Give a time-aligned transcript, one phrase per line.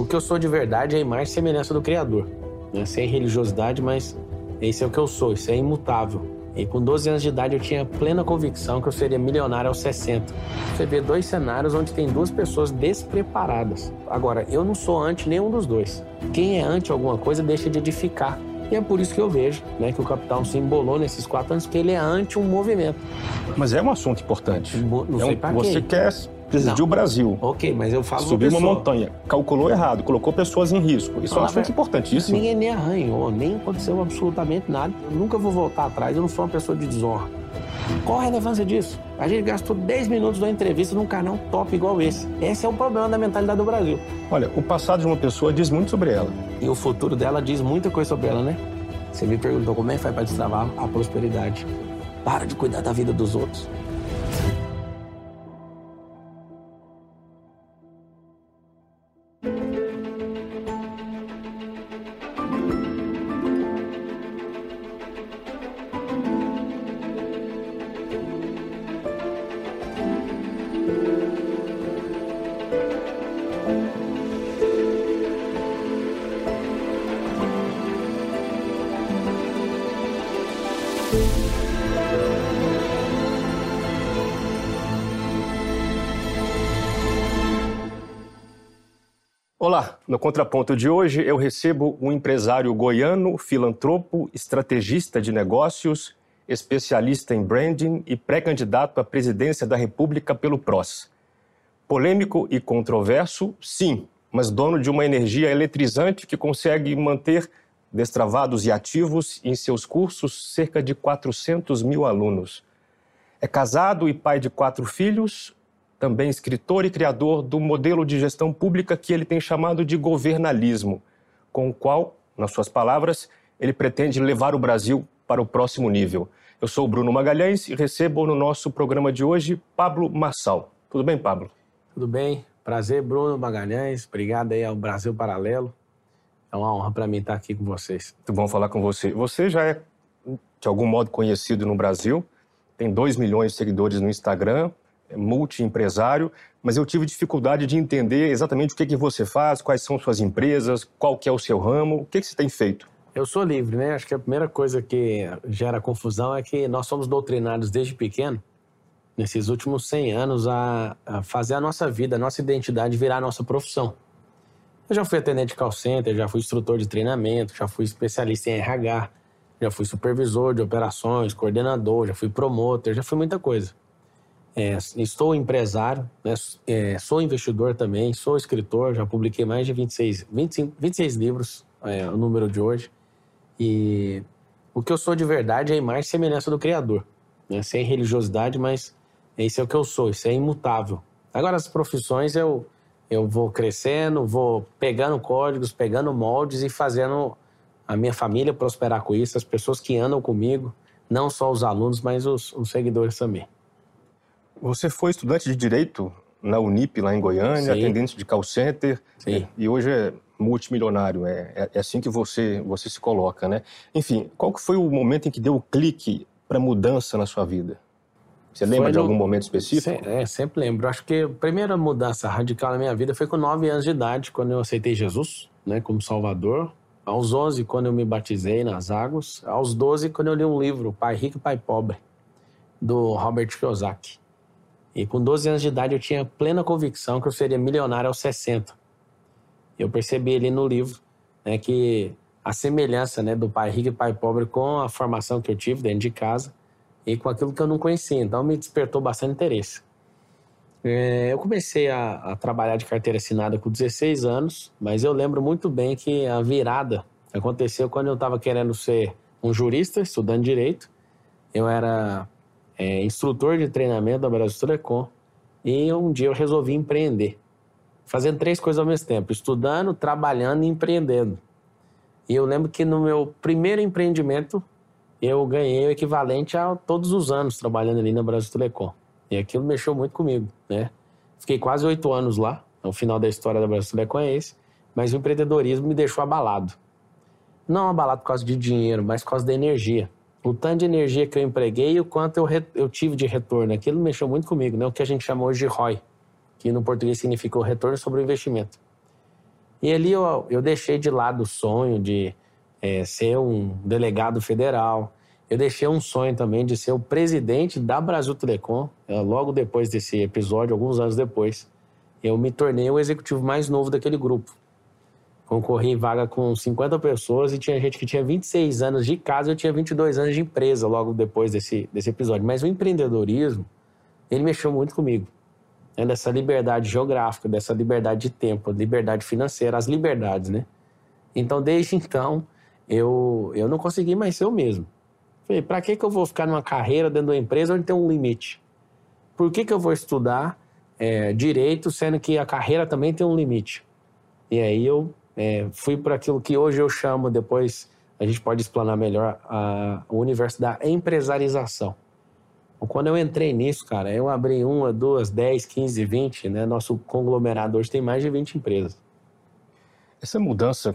[0.00, 2.26] O que eu sou de verdade é a imagem e semelhança do Criador.
[2.72, 2.86] Né?
[2.86, 4.16] Sem religiosidade, mas
[4.58, 6.22] esse é o que eu sou, isso é imutável.
[6.56, 9.78] E com 12 anos de idade eu tinha plena convicção que eu seria milionário aos
[9.80, 10.32] 60.
[10.74, 13.92] Você vê dois cenários onde tem duas pessoas despreparadas.
[14.08, 16.02] Agora, eu não sou anti nenhum dos dois.
[16.32, 18.38] Quem é anti alguma coisa deixa de edificar.
[18.70, 21.52] E é por isso que eu vejo né, que o capital se embolou nesses quatro
[21.52, 22.98] anos, que ele é anti um movimento.
[23.54, 24.78] Mas é um assunto importante.
[24.78, 25.88] Não sei é um, Você quê.
[25.88, 26.12] quer
[26.50, 27.38] presidir o Brasil.
[27.40, 31.20] Ok, mas eu falo Subiu uma montanha, calculou errado, colocou pessoas em risco.
[31.22, 32.36] Isso é um assunto importantíssimo.
[32.36, 34.92] Ninguém nem arranhou, nem aconteceu absolutamente nada.
[35.10, 37.28] Eu nunca vou voltar atrás, eu não sou uma pessoa de desonra.
[38.04, 39.00] Qual a relevância disso?
[39.18, 42.28] A gente gastou 10 minutos da entrevista num canal top igual esse.
[42.40, 43.98] Esse é o problema da mentalidade do Brasil.
[44.30, 46.28] Olha, o passado de uma pessoa diz muito sobre ela.
[46.60, 48.56] E o futuro dela diz muita coisa sobre ela, né?
[49.12, 51.66] Você me perguntou como é que faz para destravar a prosperidade.
[52.24, 53.68] Para de cuidar da vida dos outros.
[90.20, 96.14] Contraponto de hoje eu recebo um empresário goiano, filantropo, estrategista de negócios,
[96.46, 101.10] especialista em branding e pré-candidato à presidência da República pelo PROS.
[101.88, 107.50] Polêmico e controverso, sim, mas dono de uma energia eletrizante que consegue manter
[107.90, 112.62] destravados e ativos em seus cursos cerca de 400 mil alunos.
[113.40, 115.56] É casado e pai de quatro filhos,
[116.00, 121.02] também escritor e criador do modelo de gestão pública que ele tem chamado de governalismo,
[121.52, 123.28] com o qual, nas suas palavras,
[123.60, 126.26] ele pretende levar o Brasil para o próximo nível.
[126.58, 130.72] Eu sou o Bruno Magalhães e recebo no nosso programa de hoje Pablo Massal.
[130.88, 131.50] Tudo bem, Pablo?
[131.92, 132.46] Tudo bem?
[132.64, 134.06] Prazer, Bruno Magalhães.
[134.08, 135.72] Obrigado aí ao Brasil Paralelo.
[136.50, 138.14] É uma honra para mim estar aqui com vocês.
[138.16, 139.12] Muito bom falar com você.
[139.12, 139.80] Você já é,
[140.26, 142.24] de algum modo, conhecido no Brasil,
[142.78, 144.70] tem 2 milhões de seguidores no Instagram,
[145.16, 146.30] multi-empresário,
[146.62, 150.20] mas eu tive dificuldade de entender exatamente o que, que você faz, quais são suas
[150.20, 152.88] empresas, qual que é o seu ramo, o que, que você tem feito.
[153.14, 153.94] Eu sou livre, né?
[153.94, 158.42] Acho que a primeira coisa que gera confusão é que nós somos doutrinados desde pequeno,
[159.16, 163.20] nesses últimos 100 anos, a, a fazer a nossa vida, a nossa identidade virar a
[163.20, 163.94] nossa profissão.
[164.88, 168.50] Eu já fui atendente de call center, já fui instrutor de treinamento, já fui especialista
[168.50, 169.10] em RH,
[169.60, 173.72] já fui supervisor de operações, coordenador, já fui promotor, já fui muita coisa.
[174.54, 176.34] É, estou empresário, né?
[176.66, 182.08] é, sou investidor também, sou escritor, já publiquei mais de 26, 25, 26 livros, é,
[182.08, 182.90] o número de hoje.
[183.58, 184.22] E
[184.74, 187.04] o que eu sou de verdade é a imagem e semelhança do Criador.
[187.48, 187.62] Né?
[187.62, 188.94] Sem religiosidade, mas
[189.38, 191.00] esse é o que eu sou, isso é imutável.
[191.32, 192.66] Agora, as profissões eu,
[193.08, 197.36] eu vou crescendo, vou pegando códigos, pegando moldes e fazendo
[197.86, 200.74] a minha família prosperar com isso, as pessoas que andam comigo,
[201.08, 203.48] não só os alunos, mas os, os seguidores também.
[204.60, 206.12] Você foi estudante de Direito
[206.42, 207.78] na Unip, lá em Goiânia, Sim.
[207.80, 209.46] atendente de call center, Sim.
[209.56, 213.62] e hoje é multimilionário, é, é, é assim que você, você se coloca, né?
[213.94, 217.44] Enfim, qual que foi o momento em que deu o clique para mudança na sua
[217.44, 217.78] vida?
[218.52, 220.02] Você lembra Foi de no- algum momento específico?
[220.02, 220.88] Se- É, sempre lembro.
[220.88, 224.32] Acho que a primeira mudança radical na minha vida foi com 9 anos de idade,
[224.32, 226.72] quando eu aceitei Jesus, né, como Salvador.
[227.04, 229.42] Aos 11, quando eu me batizei nas águas.
[229.46, 231.96] Aos 12, quando eu li um livro, Pai Rico e Pai Pobre,
[232.80, 234.18] do Robert Kiyosaki.
[235.00, 238.18] E com 12 anos de idade, eu tinha plena convicção que eu seria milionário aos
[238.18, 238.74] 60.
[239.78, 241.00] Eu percebi ali no livro
[241.42, 242.12] né, que
[242.44, 245.80] a semelhança né, do Pai Rico e Pai Pobre com a formação que eu tive
[245.80, 246.52] dentro de casa
[247.06, 248.20] e com aquilo que eu não conhecia.
[248.20, 249.80] Então, me despertou bastante interesse.
[250.84, 255.40] É, eu comecei a, a trabalhar de carteira assinada com 16 anos, mas eu lembro
[255.40, 260.90] muito bem que a virada aconteceu quando eu estava querendo ser um jurista, estudando direito.
[261.54, 262.28] Eu era
[262.80, 265.06] é, instrutor de treinamento da Brasil Telecom
[265.62, 267.38] e um dia eu resolvi empreender,
[268.06, 271.38] fazendo três coisas ao mesmo tempo: estudando, trabalhando e empreendendo.
[272.26, 274.62] E eu lembro que no meu primeiro empreendimento
[275.20, 278.94] eu ganhei o equivalente a todos os anos trabalhando ali na Brasil Telecom.
[279.30, 280.88] E aquilo mexeu muito comigo, né?
[281.38, 282.64] Fiquei quase oito anos lá.
[282.82, 284.56] O final da história da Brasil Telecom é esse.
[284.94, 286.72] Mas o empreendedorismo me deixou abalado.
[287.68, 290.08] Não abalado por causa de dinheiro, mas por causa da energia.
[290.42, 293.26] O tanto de energia que eu empreguei e o quanto eu, re- eu tive de
[293.26, 293.72] retorno.
[293.74, 294.86] Aquilo mexeu muito comigo, né?
[294.86, 296.00] O que a gente chama hoje de ROI,
[296.58, 298.78] que no português significa o retorno sobre o investimento.
[299.82, 302.34] E ali eu, eu deixei de lado o sonho de
[302.80, 305.12] é, ser um delegado federal.
[305.48, 308.88] Eu deixei um sonho também de ser o presidente da Brasil Telecom.
[309.08, 311.68] É, logo depois desse episódio, alguns anos depois,
[312.22, 314.54] eu me tornei o executivo mais novo daquele grupo.
[315.50, 319.50] Concorri em vaga com 50 pessoas e tinha gente que tinha 26 anos de casa
[319.50, 322.46] eu tinha 22 anos de empresa logo depois desse, desse episódio.
[322.46, 323.66] Mas o empreendedorismo,
[324.30, 325.26] ele mexeu muito comigo
[325.96, 330.64] né, dessa liberdade geográfica, dessa liberdade de tempo, liberdade financeira, as liberdades, né?
[331.34, 332.46] Então, desde então,
[332.88, 334.86] eu, eu não consegui mais ser o mesmo.
[335.48, 337.96] Falei, para que, que eu vou ficar numa carreira dentro de uma empresa onde tem
[337.96, 338.62] um limite?
[339.36, 340.56] Por que, que eu vou estudar
[340.96, 343.84] é, direito, sendo que a carreira também tem um limite?
[344.48, 348.60] E aí eu é, fui para aquilo que hoje eu chamo, depois a gente pode
[348.60, 351.94] explanar melhor, a, o universo da empresarização.
[352.78, 356.66] Quando eu entrei nisso, cara, eu abri uma, duas, dez, quinze, vinte, né?
[356.66, 358.98] Nosso conglomerado hoje tem mais de 20 empresas.
[360.20, 360.94] Essa mudança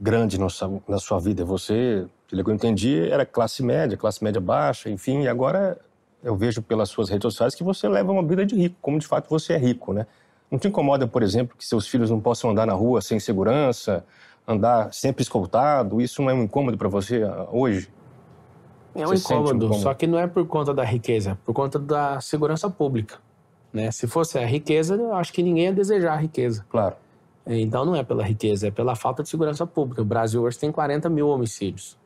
[0.00, 4.24] grande na sua, na sua vida, você, pelo que eu entendi, era classe média, classe
[4.24, 5.78] média baixa, enfim, e agora
[6.22, 9.06] eu vejo pelas suas redes sociais que você leva uma vida de rico, como de
[9.06, 10.06] fato você é rico, né?
[10.50, 14.04] Não te incomoda, por exemplo, que seus filhos não possam andar na rua sem segurança,
[14.46, 16.00] andar sempre escoltado?
[16.00, 17.90] Isso não é um incômodo para você ah, hoje?
[18.94, 21.78] É um incômodo, um só que não é por conta da riqueza, é por conta
[21.78, 23.18] da segurança pública.
[23.72, 23.90] Né?
[23.90, 26.64] Se fosse a riqueza, eu acho que ninguém ia desejar a riqueza.
[26.68, 26.94] Claro.
[27.46, 30.00] Então não é pela riqueza, é pela falta de segurança pública.
[30.00, 31.98] O Brasil hoje tem 40 mil homicídios.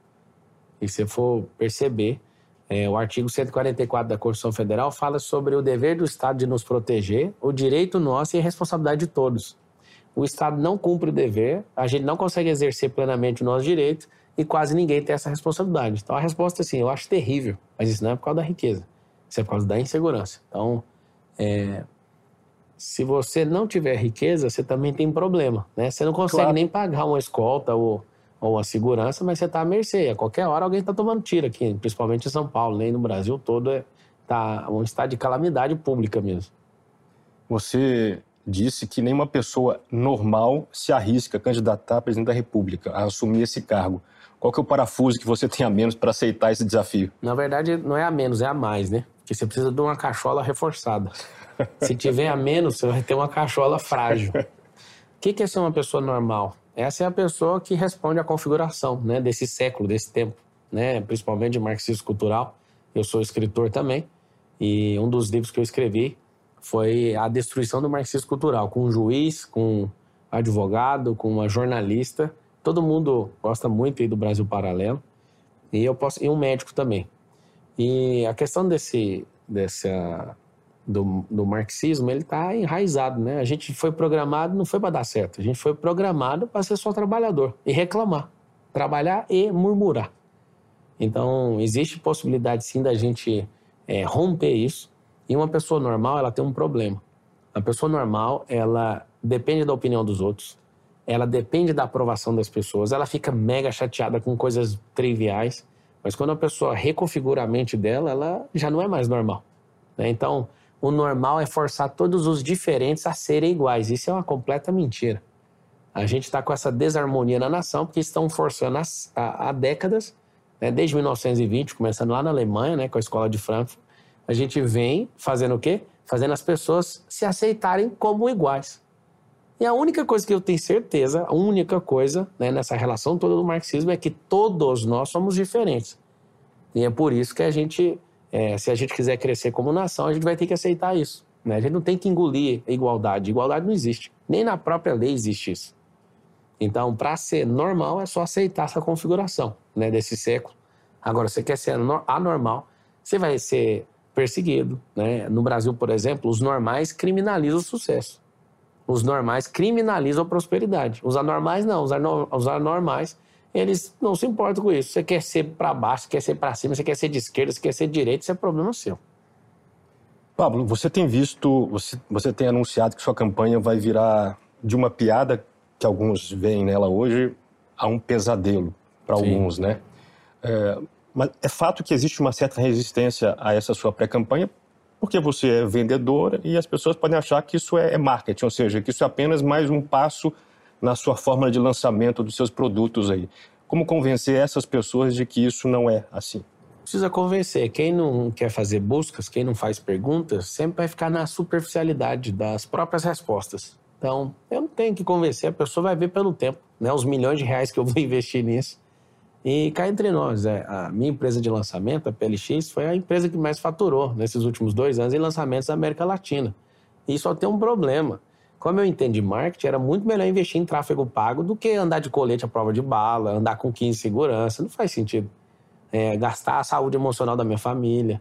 [0.80, 2.20] E se for perceber,
[2.68, 6.62] é, o artigo 144 da Constituição Federal fala sobre o dever do Estado de nos
[6.62, 9.56] proteger, o direito nosso e a responsabilidade de todos.
[10.14, 14.08] O Estado não cumpre o dever, a gente não consegue exercer plenamente o nosso direito
[14.36, 16.02] e quase ninguém tem essa responsabilidade.
[16.02, 18.46] Então a resposta é assim, eu acho terrível, mas isso não é por causa da
[18.46, 18.86] riqueza,
[19.28, 20.40] isso é por causa da insegurança.
[20.48, 20.82] Então,
[21.38, 21.84] é,
[22.76, 25.90] se você não tiver riqueza, você também tem problema, né?
[25.90, 26.54] Você não consegue claro.
[26.54, 28.04] nem pagar uma escolta ou,
[28.40, 30.10] ou uma segurança, mas você está à mercê.
[30.10, 33.38] A qualquer hora alguém está tomando tiro aqui, principalmente em São Paulo, nem no Brasil
[33.38, 33.84] todo é
[34.26, 36.52] tá um estado de calamidade pública mesmo.
[37.48, 43.04] Você disse que nenhuma pessoa normal se arrisca a candidatar a presidente da República, a
[43.04, 44.02] assumir esse cargo.
[44.38, 47.10] Qual que é o parafuso que você tem a menos para aceitar esse desafio?
[47.20, 49.04] Na verdade, não é a menos, é a mais, né?
[49.18, 51.10] Porque você precisa de uma cachola reforçada.
[51.80, 54.32] Se tiver a menos, você vai ter uma cachola frágil.
[54.32, 56.56] O que é ser uma pessoa normal?
[56.78, 60.36] Essa é a pessoa que responde à configuração né, desse século, desse tempo,
[60.70, 62.56] né, principalmente de marxismo cultural.
[62.94, 64.08] Eu sou escritor também,
[64.60, 66.16] e um dos livros que eu escrevi
[66.60, 69.90] foi A Destruição do Marxismo Cultural, com um juiz, com um
[70.30, 72.32] advogado, com uma jornalista
[72.68, 75.02] Todo mundo gosta muito aí do Brasil Paralelo.
[75.72, 77.08] E eu posso e um médico também.
[77.78, 80.36] E a questão desse dessa
[80.88, 83.38] do, do marxismo, ele está enraizado, né?
[83.38, 85.40] A gente foi programado, não foi para dar certo.
[85.40, 88.30] A gente foi programado para ser só trabalhador e reclamar,
[88.72, 90.10] trabalhar e murmurar.
[90.98, 93.46] Então existe possibilidade sim da gente
[93.86, 94.90] é, romper isso.
[95.28, 97.02] E uma pessoa normal, ela tem um problema.
[97.52, 100.56] A pessoa normal, ela depende da opinião dos outros
[101.08, 105.66] ela depende da aprovação das pessoas, ela fica mega chateada com coisas triviais,
[106.04, 109.42] mas quando a pessoa reconfigura a mente dela, ela já não é mais normal.
[109.96, 110.10] Né?
[110.10, 110.46] Então,
[110.80, 113.90] o normal é forçar todos os diferentes a serem iguais.
[113.90, 115.22] Isso é uma completa mentira.
[115.92, 118.78] A gente está com essa desarmonia na nação porque estão forçando
[119.16, 120.14] há décadas,
[120.60, 120.70] né?
[120.70, 122.88] desde 1920, começando lá na Alemanha, né?
[122.88, 123.80] com a escola de Frankfurt,
[124.26, 125.82] a gente vem fazendo o quê?
[126.06, 128.80] Fazendo as pessoas se aceitarem como iguais.
[129.60, 133.34] E a única coisa que eu tenho certeza, a única coisa né, nessa relação toda
[133.34, 135.98] do marxismo é que todos nós somos diferentes.
[136.74, 137.98] E é por isso que a gente,
[138.30, 141.26] é, se a gente quiser crescer como nação, a gente vai ter que aceitar isso.
[141.44, 141.56] Né?
[141.56, 143.30] A gente não tem que engolir a igualdade.
[143.30, 144.12] Igualdade não existe.
[144.28, 145.74] Nem na própria lei existe isso.
[146.60, 150.54] Então, para ser normal, é só aceitar essa configuração né, desse século.
[151.00, 152.68] Agora, você quer ser anormal,
[153.02, 154.80] você vai ser perseguido.
[154.94, 155.28] Né?
[155.28, 158.20] No Brasil, por exemplo, os normais criminalizam o sucesso.
[158.86, 161.00] Os normais criminalizam a prosperidade.
[161.04, 161.84] Os anormais não.
[161.84, 163.16] Os anormais,
[163.52, 164.92] eles não se importam com isso.
[164.92, 167.52] Você quer ser para baixo, você quer ser para cima, você quer ser de esquerda,
[167.52, 168.98] você quer ser de direita, isso é problema seu.
[170.36, 174.90] Pablo, você tem visto, você, você tem anunciado que sua campanha vai virar de uma
[174.90, 175.44] piada
[175.78, 177.34] que alguns veem nela hoje
[177.76, 178.74] a um pesadelo
[179.06, 179.80] para alguns, né?
[180.42, 180.78] É,
[181.12, 184.48] mas é fato que existe uma certa resistência a essa sua pré-campanha
[185.00, 188.50] porque você é vendedora e as pessoas podem achar que isso é, é marketing, ou
[188.50, 190.32] seja, que isso é apenas mais um passo
[190.80, 193.28] na sua fórmula de lançamento dos seus produtos aí.
[193.66, 196.44] Como convencer essas pessoas de que isso não é assim?
[196.82, 197.68] Precisa convencer.
[197.68, 202.64] Quem não quer fazer buscas, quem não faz perguntas, sempre vai ficar na superficialidade das
[202.64, 203.78] próprias respostas.
[203.98, 206.92] Então, eu não tenho que convencer, a pessoa vai ver pelo tempo, né?
[206.92, 208.80] Os milhões de reais que eu vou investir nisso.
[209.44, 213.28] E cá entre nós, é, a minha empresa de lançamento, a PLX, foi a empresa
[213.28, 216.54] que mais faturou nesses últimos dois anos em lançamentos da América Latina.
[217.06, 218.20] E só tem um problema.
[218.58, 222.00] Como eu entendo de marketing, era muito melhor investir em tráfego pago do que andar
[222.00, 224.62] de colete à prova de bala, andar com 15 segurança.
[224.62, 225.30] Não faz sentido.
[225.92, 228.20] É, gastar a saúde emocional da minha família,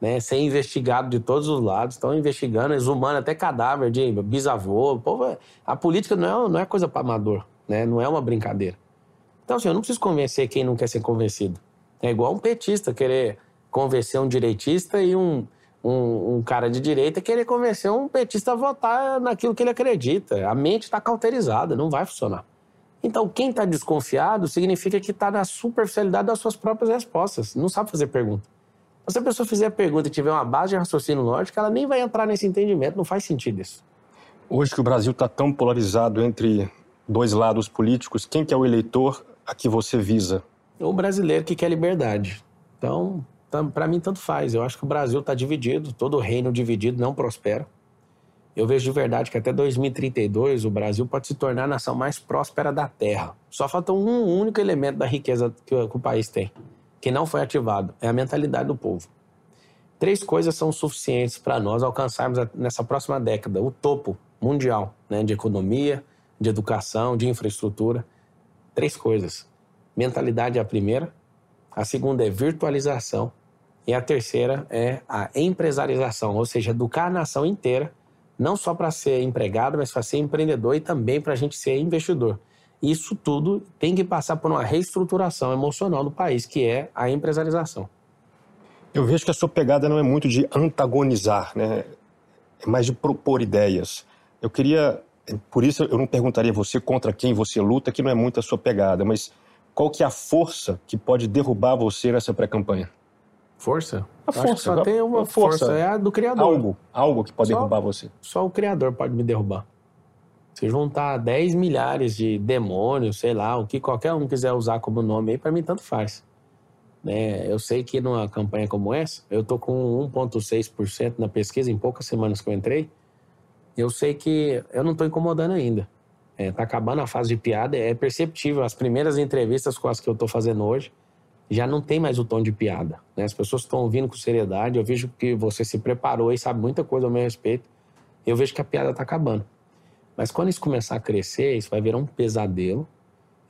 [0.00, 0.18] né?
[0.20, 1.96] ser investigado de todos os lados.
[1.96, 4.98] Estão investigando, exumando até cadáver de bisavô.
[4.98, 5.36] Povo,
[5.66, 7.84] a política não é, não é coisa para amador, né?
[7.84, 8.76] não é uma brincadeira.
[9.44, 11.60] Então, assim, eu não preciso convencer quem não quer ser convencido.
[12.00, 13.38] É igual um petista querer
[13.70, 15.46] convencer um direitista e um,
[15.84, 20.48] um, um, cara de direita querer convencer um petista a votar naquilo que ele acredita.
[20.48, 22.44] A mente está cauterizada, não vai funcionar.
[23.02, 27.90] Então, quem está desconfiado significa que está na superficialidade das suas próprias respostas, não sabe
[27.90, 28.48] fazer pergunta.
[29.06, 31.86] Se a pessoa fizer a pergunta e tiver uma base de raciocínio lógico, ela nem
[31.86, 33.84] vai entrar nesse entendimento, não faz sentido isso.
[34.48, 36.70] Hoje que o Brasil está tão polarizado entre
[37.06, 40.42] dois lados políticos, quem que é o eleitor a que você visa?
[40.80, 42.42] O brasileiro que quer liberdade.
[42.78, 43.22] Então,
[43.62, 44.54] para mim, tanto faz.
[44.54, 47.66] Eu acho que o Brasil está dividido, todo reino dividido não prospera.
[48.56, 52.18] Eu vejo de verdade que até 2032 o Brasil pode se tornar a nação mais
[52.18, 53.36] próspera da Terra.
[53.50, 56.52] Só falta um único elemento da riqueza que o, que o país tem,
[57.00, 59.08] que não foi ativado: é a mentalidade do povo.
[59.98, 65.32] Três coisas são suficientes para nós alcançarmos nessa próxima década o topo mundial né, de
[65.32, 66.04] economia,
[66.40, 68.06] de educação, de infraestrutura.
[68.74, 69.48] Três coisas.
[69.96, 71.12] Mentalidade é a primeira,
[71.70, 73.32] a segunda é virtualização
[73.86, 77.92] e a terceira é a empresarização, ou seja, educar a nação inteira,
[78.38, 81.76] não só para ser empregado, mas para ser empreendedor e também para a gente ser
[81.76, 82.38] investidor.
[82.82, 87.88] Isso tudo tem que passar por uma reestruturação emocional do país, que é a empresarização.
[88.92, 91.84] Eu vejo que a sua pegada não é muito de antagonizar, né?
[92.60, 94.06] É mais de propor ideias.
[94.40, 95.02] Eu queria,
[95.50, 98.42] por isso eu não perguntaria você contra quem você luta, que não é muito a
[98.42, 99.32] sua pegada, mas
[99.74, 102.90] qual que é a força que pode derrubar você nessa pré-campanha?
[103.64, 104.06] Força?
[104.26, 104.56] A força.
[104.56, 105.64] só tem uma força.
[105.64, 106.44] força, é a do Criador.
[106.44, 108.10] Algo, algo que pode só, derrubar você.
[108.20, 109.66] Só o Criador pode me derrubar.
[110.52, 115.00] Se juntar 10 milhares de demônios, sei lá, o que qualquer um quiser usar como
[115.00, 116.22] nome aí, para mim tanto faz.
[117.02, 117.50] Né?
[117.50, 122.04] Eu sei que numa campanha como essa, eu tô com 1,6% na pesquisa em poucas
[122.04, 122.90] semanas que eu entrei.
[123.74, 125.88] Eu sei que eu não estou incomodando ainda.
[126.36, 128.62] É, tá acabando a fase de piada, é perceptível.
[128.62, 130.92] As primeiras entrevistas com as que eu estou fazendo hoje
[131.50, 132.98] já não tem mais o tom de piada.
[133.16, 133.24] Né?
[133.24, 134.78] As pessoas estão ouvindo com seriedade.
[134.78, 137.68] Eu vejo que você se preparou e sabe muita coisa ao meu respeito.
[138.26, 139.44] Eu vejo que a piada está acabando.
[140.16, 142.88] Mas quando isso começar a crescer, isso vai virar um pesadelo.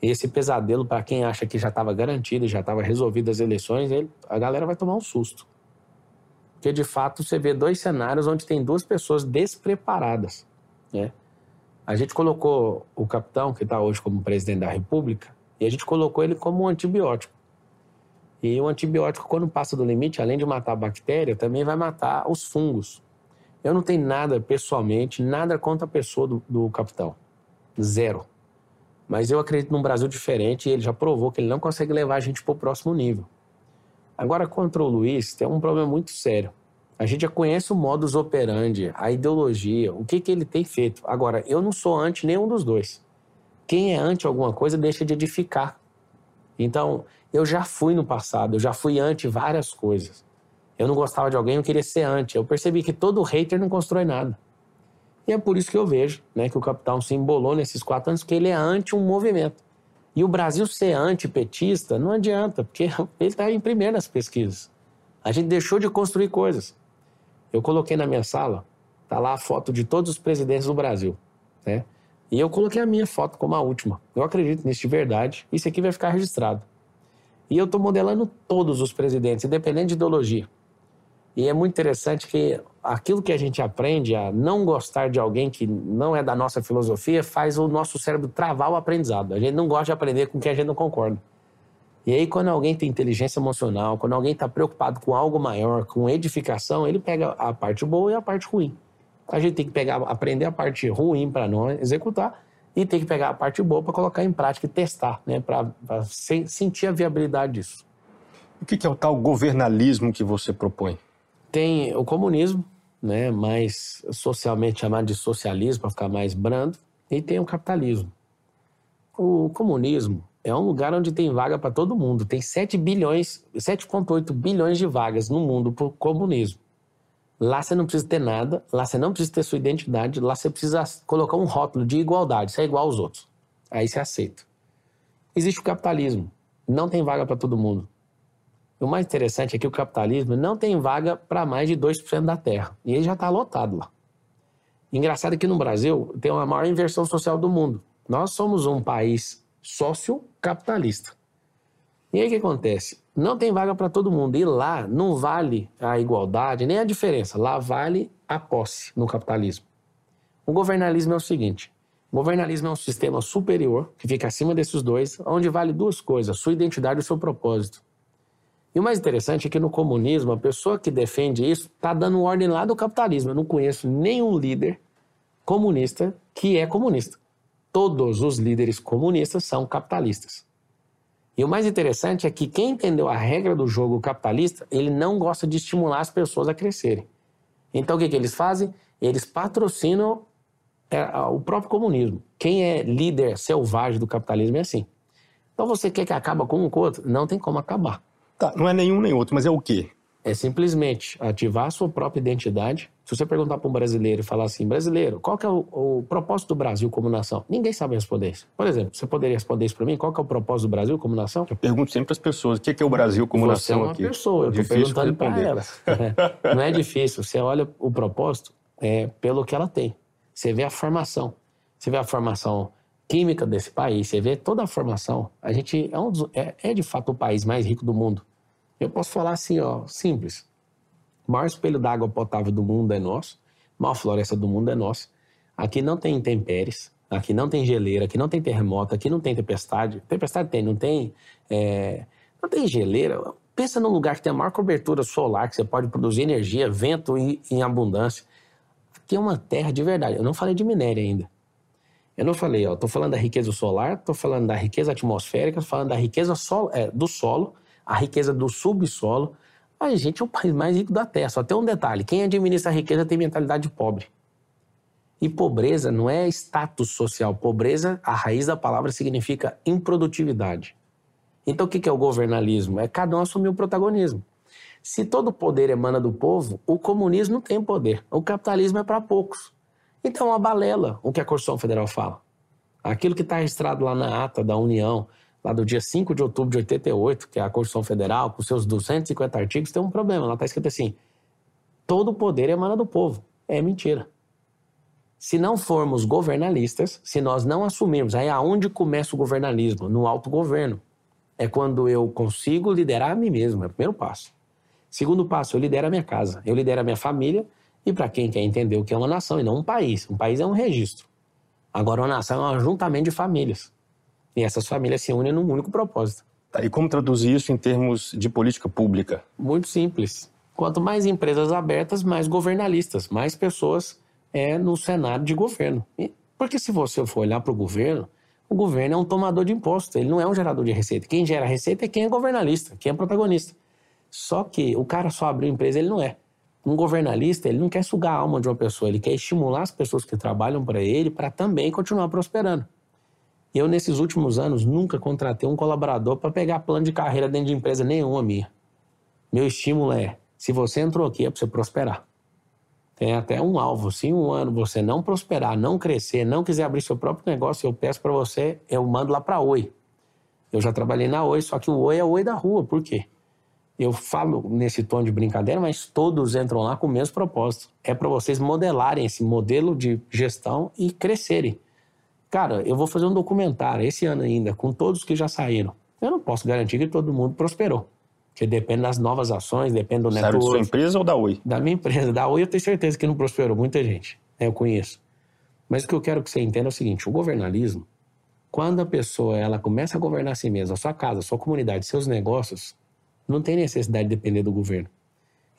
[0.02, 3.90] E esse pesadelo, para quem acha que já estava garantido, já estava resolvido as eleições,
[3.90, 5.46] ele, a galera vai tomar um susto.
[6.54, 10.46] Porque de fato você vê dois cenários onde tem duas pessoas despreparadas.
[10.92, 11.12] Né?
[11.86, 15.28] A gente colocou o capitão, que está hoje como presidente da República,
[15.60, 17.33] e a gente colocou ele como um antibiótico.
[18.44, 22.30] E o antibiótico, quando passa do limite, além de matar a bactéria, também vai matar
[22.30, 23.02] os fungos.
[23.64, 27.16] Eu não tenho nada, pessoalmente, nada contra a pessoa do, do capitão.
[27.80, 28.26] Zero.
[29.08, 32.16] Mas eu acredito num Brasil diferente e ele já provou que ele não consegue levar
[32.16, 33.24] a gente para o próximo nível.
[34.16, 36.50] Agora, contra o Luiz, tem um problema muito sério.
[36.98, 41.00] A gente já conhece o modus operandi, a ideologia, o que, que ele tem feito.
[41.06, 43.02] Agora, eu não sou anti nenhum dos dois.
[43.66, 45.80] Quem é anti alguma coisa deixa de edificar.
[46.58, 50.24] Então, eu já fui no passado, eu já fui anti várias coisas.
[50.78, 52.36] Eu não gostava de alguém, eu queria ser anti.
[52.36, 54.38] Eu percebi que todo hater não constrói nada.
[55.26, 58.10] E é por isso que eu vejo né, que o capitão se embolou nesses quatro
[58.10, 59.64] anos, que ele é anti um movimento.
[60.14, 62.84] E o Brasil ser antipetista não adianta, porque
[63.18, 64.70] ele está em primeiro nas pesquisas.
[65.24, 66.76] A gente deixou de construir coisas.
[67.52, 68.64] Eu coloquei na minha sala,
[69.08, 71.16] tá lá a foto de todos os presidentes do Brasil,
[71.66, 71.84] né?
[72.30, 74.00] E eu coloquei a minha foto como a última.
[74.14, 75.46] Eu acredito nisso de verdade.
[75.52, 76.62] Isso aqui vai ficar registrado.
[77.48, 80.48] E eu estou modelando todos os presidentes, independente de ideologia.
[81.36, 85.50] E é muito interessante que aquilo que a gente aprende a não gostar de alguém
[85.50, 89.34] que não é da nossa filosofia faz o nosso cérebro travar o aprendizado.
[89.34, 91.20] A gente não gosta de aprender com quem a gente não concorda.
[92.06, 96.08] E aí, quando alguém tem inteligência emocional, quando alguém está preocupado com algo maior, com
[96.08, 98.76] edificação, ele pega a parte boa e a parte ruim.
[99.26, 103.06] A gente tem que pegar, aprender a parte ruim para não executar e tem que
[103.06, 105.72] pegar a parte boa para colocar em prática e testar, né, para
[106.46, 107.86] sentir a viabilidade disso.
[108.60, 110.98] O que é o tal governalismo que você propõe?
[111.52, 112.64] Tem o comunismo,
[113.02, 116.78] né, mais socialmente chamado de socialismo, para ficar mais brando,
[117.10, 118.10] e tem o capitalismo.
[119.16, 122.24] O comunismo é um lugar onde tem vaga para todo mundo.
[122.24, 126.58] Tem 7 bilhões, 7,8 bilhões de vagas no mundo para o comunismo.
[127.44, 130.48] Lá você não precisa ter nada, lá você não precisa ter sua identidade, lá você
[130.48, 133.28] precisa colocar um rótulo de igualdade, você é igual aos outros.
[133.70, 134.44] Aí você aceita.
[135.36, 136.32] Existe o capitalismo,
[136.66, 137.86] não tem vaga para todo mundo.
[138.80, 142.34] O mais interessante é que o capitalismo não tem vaga para mais de 2% da
[142.34, 142.78] terra.
[142.82, 143.90] E ele já está lotado lá.
[144.90, 147.82] Engraçado que no Brasil tem uma maior inversão social do mundo.
[148.08, 151.12] Nós somos um país sociocapitalista.
[152.10, 153.03] E aí o que acontece?
[153.16, 154.36] Não tem vaga para todo mundo.
[154.36, 157.38] E lá não vale a igualdade, nem a diferença.
[157.38, 159.64] Lá vale a posse no capitalismo.
[160.44, 161.72] O governalismo é o seguinte:
[162.10, 166.38] o governalismo é um sistema superior, que fica acima desses dois, onde vale duas coisas:
[166.38, 167.82] sua identidade e o seu propósito.
[168.74, 172.20] E o mais interessante é que no comunismo, a pessoa que defende isso está dando
[172.22, 173.30] ordem lá do capitalismo.
[173.30, 174.80] Eu não conheço nenhum líder
[175.44, 177.16] comunista que é comunista.
[177.72, 180.44] Todos os líderes comunistas são capitalistas.
[181.36, 185.18] E o mais interessante é que quem entendeu a regra do jogo capitalista, ele não
[185.18, 187.06] gosta de estimular as pessoas a crescerem.
[187.72, 188.72] Então o que, que eles fazem?
[189.00, 190.22] Eles patrocinam
[190.90, 192.22] é, o próprio comunismo.
[192.38, 194.86] Quem é líder selvagem do capitalismo é assim.
[195.52, 197.02] Então você quer que acabe com um com o outro?
[197.08, 198.02] Não tem como acabar.
[198.38, 199.90] Tá, não é nenhum nem outro, mas é o quê?
[200.24, 202.90] É simplesmente ativar a sua própria identidade.
[203.04, 206.06] Se você perguntar para um brasileiro e falar assim, brasileiro, qual que é o, o,
[206.08, 207.44] propósito do Brasil como nação?
[207.46, 208.48] Ninguém sabe responder isso.
[208.56, 209.98] Por exemplo, você poderia responder isso para mim?
[209.98, 211.46] Qual que é o propósito do Brasil como nação?
[211.50, 213.96] Eu pergunto sempre para as pessoas, o que é, o Brasil como você nação aqui?
[213.96, 215.82] Você é uma pessoa, eu estou perguntando para elas.
[216.42, 217.22] Não é difícil.
[217.22, 219.94] Você olha o propósito é, pelo que ela tem.
[220.32, 221.34] Você vê a formação.
[221.78, 222.72] Você vê a formação
[223.06, 225.30] química desse país, você vê toda a formação.
[225.42, 228.22] A gente é, um dos, é, é de fato o país mais rico do mundo.
[228.78, 230.46] Eu posso falar assim, ó, simples.
[231.26, 233.40] O maior espelho d'água potável do mundo é nosso,
[233.78, 235.08] a maior floresta do mundo é nossa.
[235.56, 239.34] Aqui não tem intempéries, aqui não tem geleira, aqui não tem terremoto, aqui não tem
[239.34, 240.02] tempestade.
[240.08, 241.14] Tempestade tem, não tem.
[241.48, 242.04] É,
[242.42, 243.22] não tem geleira.
[243.54, 247.16] Pensa num lugar que tem a maior cobertura solar, que você pode produzir energia, vento
[247.16, 248.24] em, em abundância.
[248.96, 250.16] Aqui é uma terra de verdade.
[250.16, 251.30] Eu não falei de minério ainda.
[252.16, 255.66] Eu não falei, ó, tô falando da riqueza solar, tô falando da riqueza atmosférica, tô
[255.66, 257.54] falando da riqueza solo, é, do solo,
[257.84, 259.36] a riqueza do subsolo,
[259.78, 261.28] a gente é o país mais rico da Terra.
[261.28, 264.06] Só tem um detalhe: quem administra a riqueza tem mentalidade pobre.
[265.20, 267.34] E pobreza não é status social.
[267.34, 270.76] Pobreza, a raiz da palavra significa improdutividade.
[271.46, 272.80] Então o que é o governalismo?
[272.80, 274.22] É cada um assumir o protagonismo.
[274.82, 278.04] Se todo poder emana do povo, o comunismo não tem poder.
[278.10, 279.50] O capitalismo é para poucos.
[280.04, 282.20] Então, é uma balela o que a Constituição Federal fala.
[282.82, 285.06] Aquilo que está registrado lá na ata da União,
[285.44, 288.64] lá do dia 5 de outubro de 88, que é a Constituição Federal, com seus
[288.64, 290.26] 250 artigos, tem um problema.
[290.26, 290.94] Lá está escrito assim:
[291.86, 293.22] todo o poder emana do povo.
[293.46, 294.08] É mentira.
[295.18, 299.88] Se não formos governalistas, se nós não assumirmos, aí aonde começa o governalismo?
[299.88, 300.80] No autogoverno.
[301.36, 304.32] É quando eu consigo liderar a mim mesmo, é o primeiro passo.
[304.88, 307.44] Segundo passo, eu lidero a minha casa, eu lidero a minha família,
[307.84, 310.16] e para quem quer entender o que é uma nação e não um país, um
[310.16, 311.06] país é um registro.
[311.72, 313.72] Agora, uma nação é um ajuntamento de famílias.
[314.36, 316.24] E essas famílias se unem num único propósito.
[316.50, 319.24] Tá, e como traduzir isso em termos de política pública?
[319.38, 320.32] Muito simples.
[320.54, 323.98] Quanto mais empresas abertas, mais governalistas, mais pessoas
[324.32, 325.84] é, no cenário de governo.
[325.98, 328.08] E, porque se você for olhar para o governo,
[328.48, 331.08] o governo é um tomador de impostos, ele não é um gerador de receita.
[331.08, 333.56] Quem gera receita é quem é governalista, quem é protagonista.
[334.10, 336.16] Só que o cara só abriu empresa, ele não é.
[336.64, 339.72] Um governalista, ele não quer sugar a alma de uma pessoa, ele quer estimular as
[339.72, 342.64] pessoas que trabalham para ele para também continuar prosperando.
[343.54, 347.54] Eu, nesses últimos anos, nunca contratei um colaborador para pegar plano de carreira dentro de
[347.54, 348.50] empresa nenhuma minha.
[349.32, 352.04] Meu estímulo é: se você entrou aqui, é para você prosperar.
[352.96, 353.90] Tem até um alvo.
[353.90, 357.72] Se um ano você não prosperar, não crescer, não quiser abrir seu próprio negócio, eu
[357.72, 359.72] peço para você, eu mando lá para Oi.
[360.52, 362.64] Eu já trabalhei na Oi, só que o Oi é o Oi da rua.
[362.64, 363.06] Por quê?
[363.76, 367.68] Eu falo nesse tom de brincadeira, mas todos entram lá com o mesmo propósito.
[367.82, 371.58] É para vocês modelarem esse modelo de gestão e crescerem.
[372.34, 375.72] Cara, eu vou fazer um documentário esse ano ainda, com todos que já saíram.
[376.02, 377.88] Eu não posso garantir que todo mundo prosperou.
[378.32, 380.38] Porque depende das novas ações, depende do network.
[380.38, 381.40] da sua empresa ou da Oi?
[381.44, 382.12] Da minha empresa.
[382.12, 383.56] Da Oi eu tenho certeza que não prosperou.
[383.56, 384.18] Muita gente.
[384.36, 385.00] Né, eu conheço.
[385.68, 387.86] Mas o que eu quero que você entenda é o seguinte: o governalismo,
[388.50, 391.38] quando a pessoa ela começa a governar a si mesma, a sua casa, a sua
[391.38, 392.74] comunidade, seus negócios,
[393.28, 394.88] não tem necessidade de depender do governo.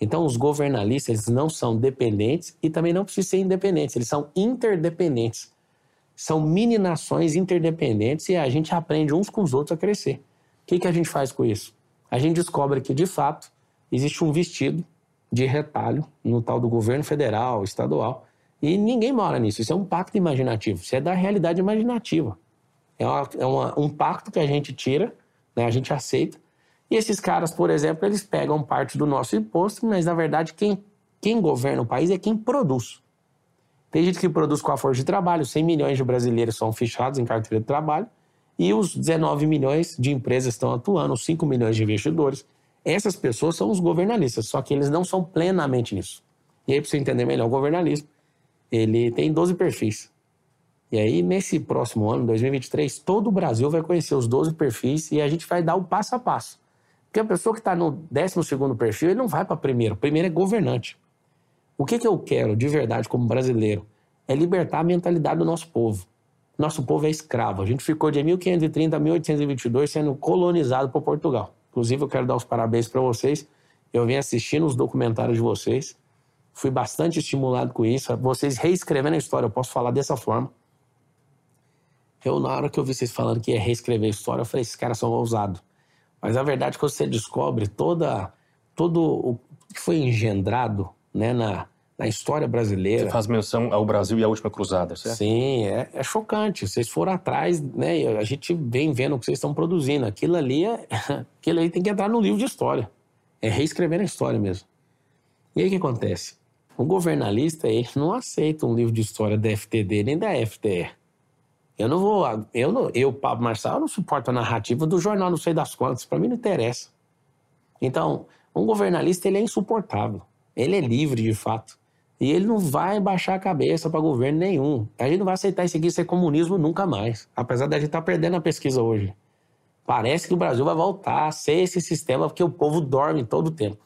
[0.01, 5.54] Então, os governalistas não são dependentes e também não precisam ser independentes, eles são interdependentes
[6.15, 10.15] são mini nações interdependentes e a gente aprende uns com os outros a crescer.
[10.63, 11.75] O que, que a gente faz com isso?
[12.09, 13.51] A gente descobre que, de fato,
[13.91, 14.83] existe um vestido
[15.31, 18.25] de retalho no tal do governo federal, estadual,
[18.61, 19.61] e ninguém mora nisso.
[19.61, 22.37] Isso é um pacto imaginativo, isso é da realidade imaginativa.
[22.97, 25.13] É, uma, é uma, um pacto que a gente tira,
[25.55, 26.37] né, a gente aceita,
[26.89, 30.83] e esses caras, por exemplo, eles pegam parte do nosso imposto, mas na verdade quem
[31.21, 33.01] Quem governa o país é quem produz.
[33.95, 37.17] Tem gente que produz com a força de trabalho, 100 milhões de brasileiros são fichados
[37.17, 38.05] em carteira de trabalho,
[38.59, 42.45] e os 19 milhões de empresas estão atuando, os 5 milhões de investidores.
[42.83, 46.21] Essas pessoas são os governalistas, só que eles não são plenamente nisso.
[46.67, 48.05] E aí, para você entender melhor o governalismo,
[48.69, 50.11] ele tem 12 perfis.
[50.91, 55.21] E aí, nesse próximo ano, 2023, todo o Brasil vai conhecer os 12 perfis e
[55.21, 56.59] a gente vai dar o passo a passo.
[57.05, 59.95] Porque a pessoa que está no 12 perfil, ele não vai para primeiro.
[59.95, 60.97] Primeiro é governante.
[61.77, 63.85] O que, que eu quero de verdade como brasileiro?
[64.27, 66.05] É libertar a mentalidade do nosso povo.
[66.57, 67.61] Nosso povo é escravo.
[67.61, 71.53] A gente ficou de 1530 a 1822 sendo colonizado por Portugal.
[71.69, 73.45] Inclusive, eu quero dar os parabéns para vocês.
[73.91, 75.97] Eu vim assistindo os documentários de vocês.
[76.53, 78.15] Fui bastante estimulado com isso.
[78.15, 80.49] Vocês reescrevendo a história, eu posso falar dessa forma.
[82.23, 84.61] Eu, na hora que eu vi vocês falando que ia reescrever a história, eu falei,
[84.61, 85.61] esses caras são ousados.
[86.21, 88.33] Mas a verdade é que você descobre toda,
[88.73, 89.39] todo o
[89.73, 91.65] que foi engendrado né, na,
[91.97, 93.05] na história brasileira.
[93.05, 95.15] Você faz menção ao Brasil e à última cruzada, certo?
[95.15, 96.67] Sim, é, é chocante.
[96.67, 98.17] Vocês foram atrás, né?
[98.17, 100.05] A gente vem vendo o que vocês estão produzindo.
[100.05, 100.85] Aquilo ali, é,
[101.39, 102.91] aquilo ali tem que entrar no livro de história.
[103.41, 104.67] É reescrever a história mesmo.
[105.55, 106.35] E aí o que acontece?
[106.77, 110.91] O governalista, ele não aceita um livro de história da FTD nem da FTR.
[111.77, 112.25] Eu não vou.
[112.53, 116.03] Eu, não, eu Pablo Marçal, não suporto a narrativa do jornal não sei das quantas.
[116.03, 116.89] Para mim não interessa.
[117.81, 120.21] Então, um governalista, ele é insuportável.
[120.55, 121.77] Ele é livre, de fato.
[122.19, 124.87] E ele não vai baixar a cabeça para governo nenhum.
[124.97, 127.27] A gente não vai aceitar isso aqui ser comunismo nunca mais.
[127.35, 129.13] Apesar da gente estar tá perdendo a pesquisa hoje.
[129.85, 133.47] Parece que o Brasil vai voltar a ser esse sistema porque o povo dorme todo
[133.47, 133.77] o tempo.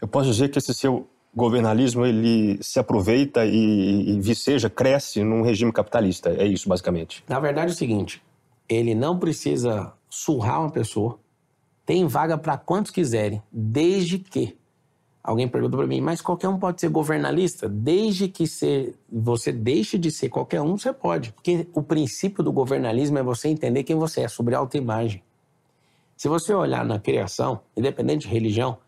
[0.00, 5.42] Eu posso dizer que esse seu governalismo ele se aproveita e, e viceja, cresce num
[5.42, 6.30] regime capitalista.
[6.30, 7.24] É isso, basicamente.
[7.28, 8.22] Na verdade é o seguinte,
[8.68, 11.18] ele não precisa surrar uma pessoa,
[11.84, 14.56] tem vaga para quantos quiserem, desde que
[15.22, 17.68] Alguém perguntou para mim, mas qualquer um pode ser governalista?
[17.68, 21.32] Desde que ser, você deixe de ser qualquer um, você pode.
[21.32, 25.22] Porque o princípio do governalismo é você entender quem você é, sobre autoimagem.
[26.16, 28.78] Se você olhar na criação, independente de religião,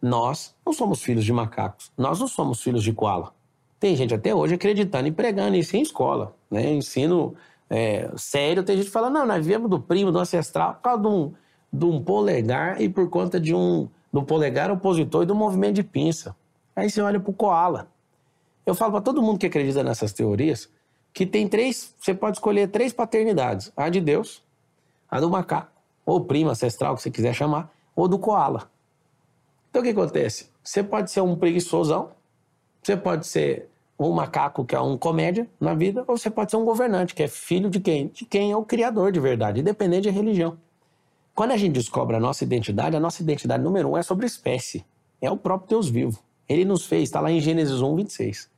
[0.00, 3.32] nós não somos filhos de macacos, nós não somos filhos de koala.
[3.80, 6.72] Tem gente até hoje acreditando e pregando isso em escola, né?
[6.72, 7.34] Ensino
[7.70, 11.02] é, sério, tem gente que fala, não, nós viemos do primo, do ancestral, por causa
[11.02, 11.32] de um,
[11.72, 15.82] de um polegar e por conta de um do polegar opositor e do movimento de
[15.82, 16.36] pinça.
[16.76, 17.88] Aí você olha para o koala.
[18.66, 20.68] Eu falo para todo mundo que acredita nessas teorias
[21.12, 24.42] que tem três, você pode escolher três paternidades: a de Deus,
[25.10, 25.72] a do macaco,
[26.06, 28.70] ou prima ancestral, que você quiser chamar, ou do koala.
[29.70, 30.50] Então o que acontece?
[30.62, 32.10] Você pode ser um preguiçosão,
[32.82, 36.56] você pode ser um macaco que é um comédia na vida, ou você pode ser
[36.56, 38.08] um governante, que é filho de quem?
[38.08, 40.58] De quem é o criador de verdade, independente de religião.
[41.34, 44.84] Quando a gente descobre a nossa identidade, a nossa identidade número um é sobre espécie.
[45.20, 46.18] É o próprio Deus vivo.
[46.48, 48.50] Ele nos fez, está lá em Gênesis 1, 26.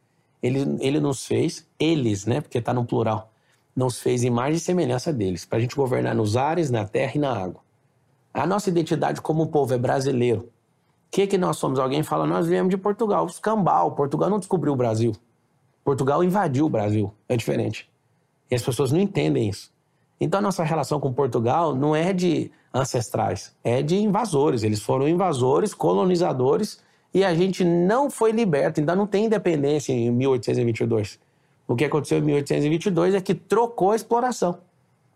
[0.43, 2.41] Ele, ele nos fez, eles, né?
[2.41, 3.31] Porque está no plural.
[3.77, 7.19] Nos fez imagem e semelhança deles, para a gente governar nos ares, na terra e
[7.19, 7.63] na água.
[8.33, 10.41] A nossa identidade como povo é brasileiro.
[10.43, 10.49] O
[11.13, 11.79] que, que nós somos?
[11.79, 13.93] Alguém fala, nós viemos de Portugal, escambau.
[13.93, 15.13] Portugal não descobriu o Brasil.
[15.85, 17.15] Portugal invadiu o Brasil.
[17.29, 17.89] É diferente.
[18.51, 19.74] E as pessoas não entendem isso.
[20.21, 24.63] Então a nossa relação com Portugal não é de ancestrais, é de invasores.
[24.63, 26.81] Eles foram invasores, colonizadores
[27.13, 31.19] e a gente não foi liberto, ainda não tem independência em 1822.
[31.67, 34.59] O que aconteceu em 1822 é que trocou a exploração.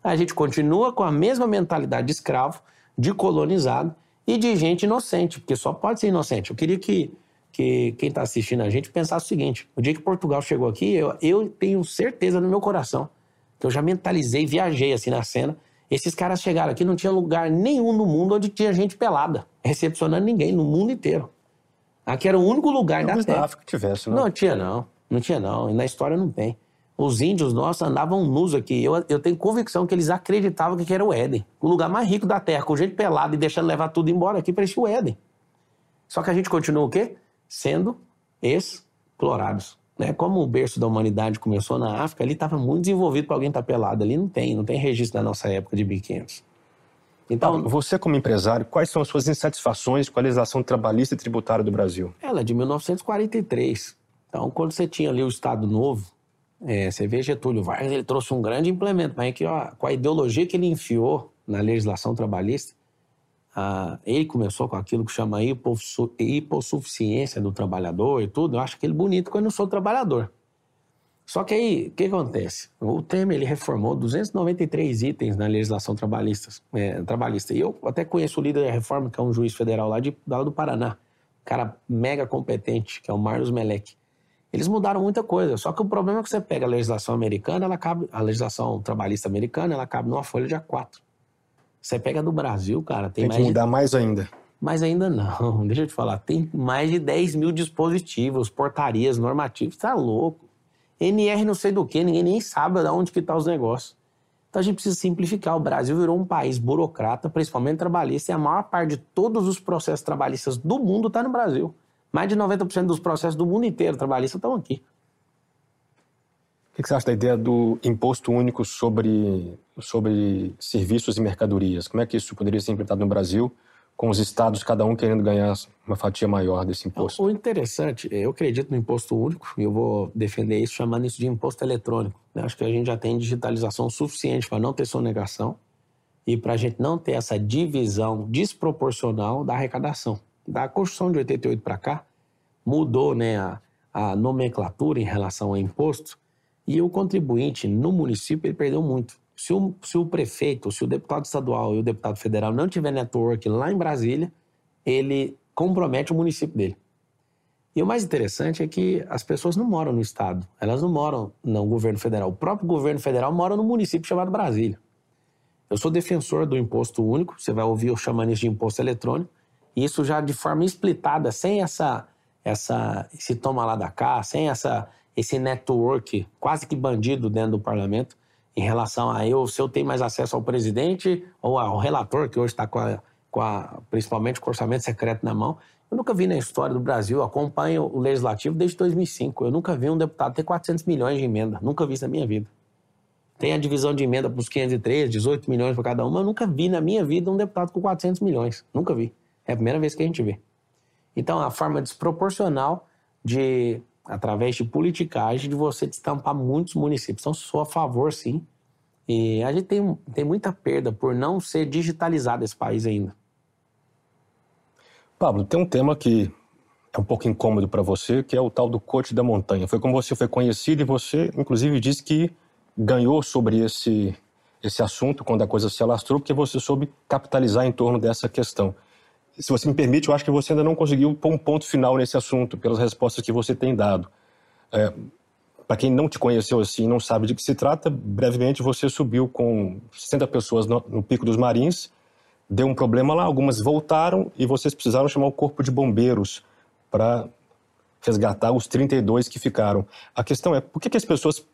[0.03, 2.63] A gente continua com a mesma mentalidade de escravo,
[2.97, 3.95] de colonizado
[4.27, 6.51] e de gente inocente, porque só pode ser inocente.
[6.51, 7.13] Eu queria que,
[7.53, 10.95] que quem está assistindo a gente pensasse o seguinte: o dia que Portugal chegou aqui,
[10.95, 13.09] eu, eu tenho certeza no meu coração
[13.67, 15.57] eu já mentalizei, viajei assim na cena.
[15.91, 20.25] Esses caras chegaram aqui, não tinha lugar nenhum no mundo onde tinha gente pelada, recepcionando
[20.25, 21.31] ninguém no mundo inteiro.
[22.05, 23.39] Aqui era o único lugar não, da Terra.
[23.39, 24.17] na África tivesse, não?
[24.17, 24.87] Não tinha, não.
[25.11, 25.71] Não tinha, não.
[25.71, 26.57] E na história não tem.
[26.97, 28.83] Os índios nossos andavam nus aqui.
[28.83, 31.45] Eu, eu tenho convicção que eles acreditavam que era o Éden.
[31.61, 34.53] O lugar mais rico da Terra, com gente pelada e deixando levar tudo embora aqui,
[34.53, 35.17] parecia o Éden.
[36.09, 37.17] Só que a gente continua o quê?
[37.49, 37.99] Sendo
[38.43, 39.79] explorados.
[39.99, 40.13] Né?
[40.13, 43.63] Como o berço da humanidade começou na África, ele estava muito desenvolvido para alguém estar
[43.63, 44.05] tá pelado.
[44.05, 46.45] Ali não tem, não tem registro da nossa época de 1500.
[47.31, 51.63] Então, você como empresário, quais são as suas insatisfações com a legislação trabalhista e tributária
[51.63, 52.15] do Brasil?
[52.23, 53.97] Ela é de 1943.
[54.29, 56.11] Então, quando você tinha ali o Estado Novo,
[56.65, 59.87] é, você vê Getúlio Vargas, ele trouxe um grande implemento, mas é que ó, com
[59.87, 62.75] a ideologia que ele enfiou na legislação trabalhista,
[63.61, 68.57] ah, ele começou com aquilo que chama hipossuficiência do trabalhador e tudo.
[68.57, 70.31] Eu acho aquele bonito quando eu sou trabalhador.
[71.27, 72.71] Só que aí, o que acontece?
[72.81, 76.51] O Temer ele reformou 293 itens na legislação trabalhista.
[76.73, 77.53] É, trabalhista.
[77.53, 80.17] E eu até conheço o líder da reforma, que é um juiz federal lá, de,
[80.25, 80.97] lá do Paraná,
[81.45, 83.97] cara mega competente, que é o Marlos Melek.
[84.53, 87.65] Eles mudaram muita coisa, só que o problema é que você pega a legislação americana,
[87.65, 91.01] ela cabe, a legislação trabalhista americana, ela cabe numa folha de A4.
[91.89, 93.71] Você pega do Brasil, cara, tem, tem mais que mudar de...
[93.71, 94.29] mais ainda.
[94.61, 99.75] Mas ainda não, deixa eu te falar, tem mais de 10 mil dispositivos, portarias, normativos,
[99.79, 100.45] tá louco.
[101.01, 103.97] NR não sei do que, ninguém nem sabe de onde que tá os negócios.
[104.51, 105.57] Então a gente precisa simplificar.
[105.57, 109.59] O Brasil virou um país burocrata, principalmente trabalhista, e a maior parte de todos os
[109.59, 111.75] processos trabalhistas do mundo está no Brasil.
[112.13, 114.83] Mais de 90% dos processos do mundo inteiro trabalhista estão aqui.
[116.79, 121.89] O que você acha da ideia do imposto único sobre, sobre serviços e mercadorias?
[121.89, 123.53] Como é que isso poderia ser implementado no Brasil,
[123.97, 125.53] com os estados, cada um querendo ganhar
[125.85, 127.21] uma fatia maior desse imposto?
[127.21, 131.27] O interessante, eu acredito no imposto único, e eu vou defender isso chamando isso de
[131.27, 132.21] imposto eletrônico.
[132.33, 135.57] Eu acho que a gente já tem digitalização suficiente para não ter sonegação
[136.25, 140.21] e para a gente não ter essa divisão desproporcional da arrecadação.
[140.47, 142.05] Da Constituição de 88 para cá,
[142.65, 143.61] mudou né, a,
[143.93, 146.17] a nomenclatura em relação ao imposto,
[146.69, 149.19] e o contribuinte no município ele perdeu muito.
[149.35, 152.91] Se o, se o prefeito, se o deputado estadual e o deputado federal não tiver
[152.91, 154.31] network lá em Brasília,
[154.85, 156.77] ele compromete o município dele.
[157.75, 161.33] E o mais interessante é que as pessoas não moram no estado, elas não moram
[161.43, 162.29] no governo federal.
[162.29, 164.79] O próprio governo federal mora no município chamado Brasília.
[165.71, 169.31] Eu sou defensor do imposto único, você vai ouvir eu chamando isso de imposto eletrônico,
[169.75, 172.07] e isso já de forma explitada, sem essa,
[172.45, 177.59] essa, esse toma lá da cá, sem essa, esse network quase que bandido dentro do
[177.59, 178.17] parlamento
[178.57, 182.39] em relação a eu, se eu tenho mais acesso ao presidente ou ao relator, que
[182.39, 185.59] hoje está com, a, com a, principalmente com o orçamento secreto na mão.
[185.91, 189.47] Eu nunca vi na história do Brasil, acompanho o legislativo desde 2005.
[189.47, 192.27] Eu nunca vi um deputado ter 400 milhões de emenda, nunca vi isso na minha
[192.27, 192.47] vida.
[193.39, 196.27] Tem a divisão de emenda para os 503, 18 milhões para cada um, mas eu
[196.27, 198.65] nunca vi na minha vida um deputado com 400 milhões.
[198.73, 199.13] Nunca vi.
[199.45, 200.39] É a primeira vez que a gente vê.
[201.17, 202.87] Então, a forma desproporcional
[203.25, 207.23] de através de politicagem, de você destampar muitos municípios.
[207.23, 208.45] Então, sou a favor, sim.
[209.07, 213.15] E a gente tem, tem muita perda por não ser digitalizado esse país ainda.
[215.19, 216.33] Pablo, tem um tema que
[216.93, 219.69] é um pouco incômodo para você, que é o tal do coach da montanha.
[219.69, 222.31] Foi como você foi conhecido e você, inclusive, disse que
[222.77, 224.17] ganhou sobre esse,
[224.63, 228.75] esse assunto quando a coisa se alastrou, porque você soube capitalizar em torno dessa questão
[229.39, 231.97] se você me permite, eu acho que você ainda não conseguiu pôr um ponto final
[231.97, 234.09] nesse assunto, pelas respostas que você tem dado.
[234.73, 234.93] É,
[235.67, 239.29] Para quem não te conheceu assim, não sabe de que se trata, brevemente você subiu
[239.29, 241.91] com 60 pessoas no, no Pico dos Marins,
[242.49, 246.43] deu um problema lá, algumas voltaram e vocês precisaram chamar o Corpo de Bombeiros
[246.91, 247.29] para
[248.01, 249.87] resgatar os 32 que ficaram.
[250.15, 251.45] A questão é, por que, que as pessoas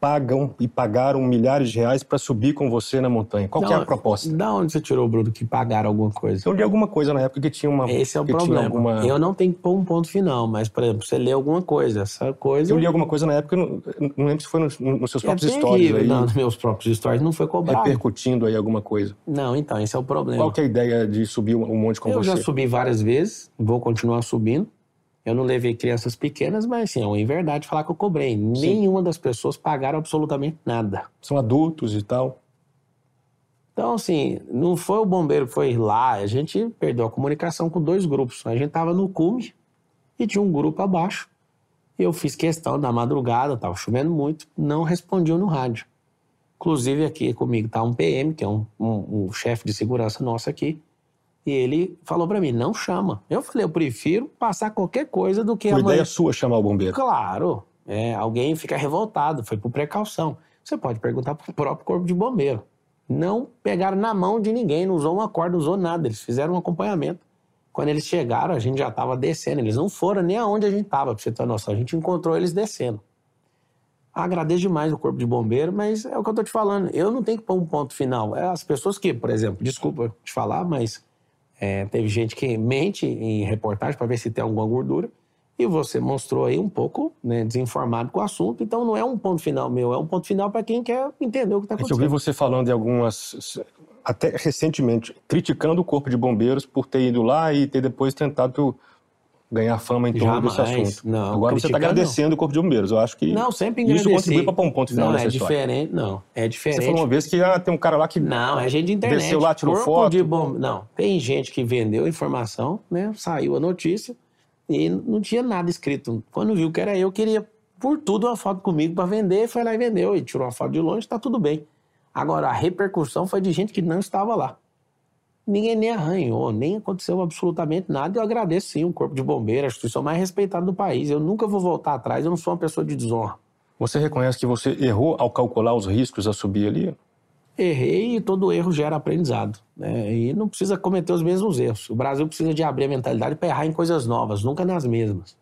[0.00, 3.48] pagam e pagaram milhares de reais para subir com você na montanha.
[3.48, 4.32] Qual Não, é a proposta?
[4.34, 6.48] Da onde você tirou, Bruno, que pagaram alguma coisa?
[6.48, 7.90] Eu li alguma coisa na época que tinha uma.
[7.90, 8.64] Esse é o problema.
[8.64, 9.06] Alguma...
[9.06, 12.02] Eu não tenho que pôr um ponto final, mas, por exemplo, você lê alguma coisa,
[12.02, 12.72] essa coisa.
[12.72, 13.82] Eu li alguma coisa na época, não,
[14.16, 15.68] não lembro se foi nos, nos seus é próprios terrível.
[15.68, 16.06] stories aí.
[16.06, 17.84] Não, nos meus próprios stories não foi cobrado.
[17.84, 19.16] Repercutindo aí alguma coisa.
[19.26, 20.42] Não, então, esse é o problema.
[20.42, 22.30] Qual que é a ideia de subir um monte com eu você?
[22.30, 24.68] já subi várias vezes, vou continuar subindo.
[25.28, 28.36] Eu não levei crianças pequenas, mas assim, é uma verdade falar que eu cobrei.
[28.36, 31.04] Nenhuma das pessoas pagaram absolutamente nada.
[31.20, 32.40] São adultos e tal.
[33.72, 37.80] Então, assim, não foi o bombeiro que foi lá, a gente perdeu a comunicação com
[37.80, 38.44] dois grupos.
[38.44, 39.54] A gente tava no cume
[40.18, 41.28] e tinha um grupo abaixo.
[41.98, 45.86] E eu fiz questão da madrugada, tava chovendo muito, não respondiam no rádio.
[46.56, 50.50] Inclusive, aqui comigo tá um PM, que é um, um, um chefe de segurança nosso
[50.50, 50.80] aqui.
[51.48, 53.22] E ele falou para mim, não chama.
[53.30, 55.94] Eu falei, eu prefiro passar qualquer coisa do que Foi amanhã.
[55.94, 56.92] ideia sua chamar o bombeiro.
[56.92, 60.36] Claro, é, alguém fica revoltado, foi por precaução.
[60.62, 62.62] Você pode perguntar para o próprio corpo de bombeiro.
[63.08, 66.06] Não pegaram na mão de ninguém, não usou uma corda, não usou nada.
[66.06, 67.20] Eles fizeram um acompanhamento.
[67.72, 69.62] Quando eles chegaram, a gente já estava descendo.
[69.62, 71.72] Eles não foram nem aonde a gente estava, para você ter uma noção.
[71.72, 73.00] A gente encontrou eles descendo.
[74.12, 76.90] Agradeço demais o corpo de bombeiro, mas é o que eu estou te falando.
[76.90, 78.36] Eu não tenho que pôr um ponto final.
[78.36, 81.02] É as pessoas que, por exemplo, desculpa te falar, mas
[81.60, 85.10] é, teve gente que mente em reportagem para ver se tem alguma gordura.
[85.58, 88.62] E você mostrou aí um pouco né, desinformado com o assunto.
[88.62, 91.52] Então não é um ponto final meu, é um ponto final para quem quer entender
[91.52, 92.10] o que está É que eu vi acontecendo.
[92.10, 93.58] você falando em algumas.
[94.04, 98.74] Até recentemente, criticando o Corpo de Bombeiros por ter ido lá e ter depois tentado
[99.50, 101.08] ganhar fama em torno desse Jamais, assunto.
[101.08, 101.34] não.
[101.34, 102.90] Agora você está agradecendo o Corpo de Bombeiros.
[102.90, 105.38] Eu acho que Não, sempre isso contribui para pôr um ponto final Não, é história.
[105.40, 105.92] diferente.
[105.94, 106.80] Não, é diferente.
[106.80, 108.20] Você falou uma vez que ah, tem um cara lá que.
[108.20, 109.20] Não, é gente de internet.
[109.20, 110.10] Desceu lá, tirou Corpo foto.
[110.10, 110.50] de bom...
[110.50, 113.10] Não, tem gente que vendeu informação, né?
[113.16, 114.14] Saiu a notícia
[114.68, 116.22] e não tinha nada escrito.
[116.30, 117.46] Quando viu que era eu, queria
[117.80, 120.72] por tudo uma foto comigo para vender, foi lá e vendeu e tirou a foto
[120.72, 121.66] de longe, tá tudo bem.
[122.12, 124.56] Agora, a repercussão foi de gente que não estava lá.
[125.48, 128.18] Ninguém nem arranhou, nem aconteceu absolutamente nada.
[128.18, 131.08] Eu agradeço sim o Corpo de Bombeiros, a instituição mais respeitada do país.
[131.08, 133.36] Eu nunca vou voltar atrás, eu não sou uma pessoa de desonra.
[133.78, 136.94] Você reconhece que você errou ao calcular os riscos a subir ali?
[137.56, 139.58] Errei e todo erro gera aprendizado.
[139.76, 140.12] Né?
[140.14, 141.88] E não precisa cometer os mesmos erros.
[141.88, 145.36] O Brasil precisa de abrir a mentalidade para errar em coisas novas, nunca nas mesmas.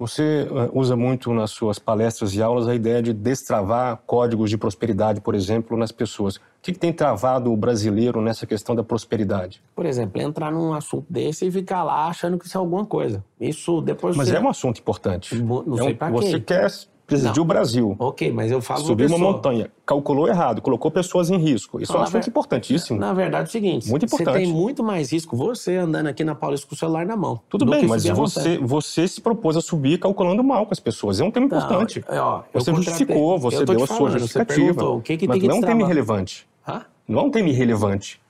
[0.00, 4.56] Você eh, usa muito nas suas palestras e aulas a ideia de destravar códigos de
[4.56, 6.36] prosperidade, por exemplo, nas pessoas.
[6.36, 9.62] O que, tem travado o brasileiro nessa questão da prosperidade?
[9.76, 13.22] Por exemplo, entrar num assunto desse e ficar lá achando que isso é alguma coisa.
[13.38, 14.16] Isso depois.
[14.16, 14.36] Mas você...
[14.36, 15.34] é um assunto importante.
[15.34, 15.96] Não é sei um...
[15.96, 16.70] pra Você quer
[17.10, 17.96] presidiu o Brasil.
[17.98, 19.32] Ok, mas eu falo Subiu uma pessoa.
[19.32, 21.80] montanha, calculou errado, colocou pessoas em risco.
[21.80, 22.98] Isso é um assunto ver- importantíssimo.
[22.98, 24.44] Na verdade, é o seguinte: Muito você importante.
[24.44, 27.40] tem muito mais risco você andando aqui na Paulista com o celular na mão.
[27.48, 31.20] Tudo do bem, mas você, você se propôs a subir calculando mal com as pessoas.
[31.20, 32.04] É um tema Não, importante.
[32.08, 34.84] é, ó, Você justificou, você deu a sua falando, você justificativa.
[34.88, 36.46] o que que mas tem que não é um tema irrelevante.
[36.66, 36.82] Hã?
[37.08, 38.20] Não é um tema irrelevante.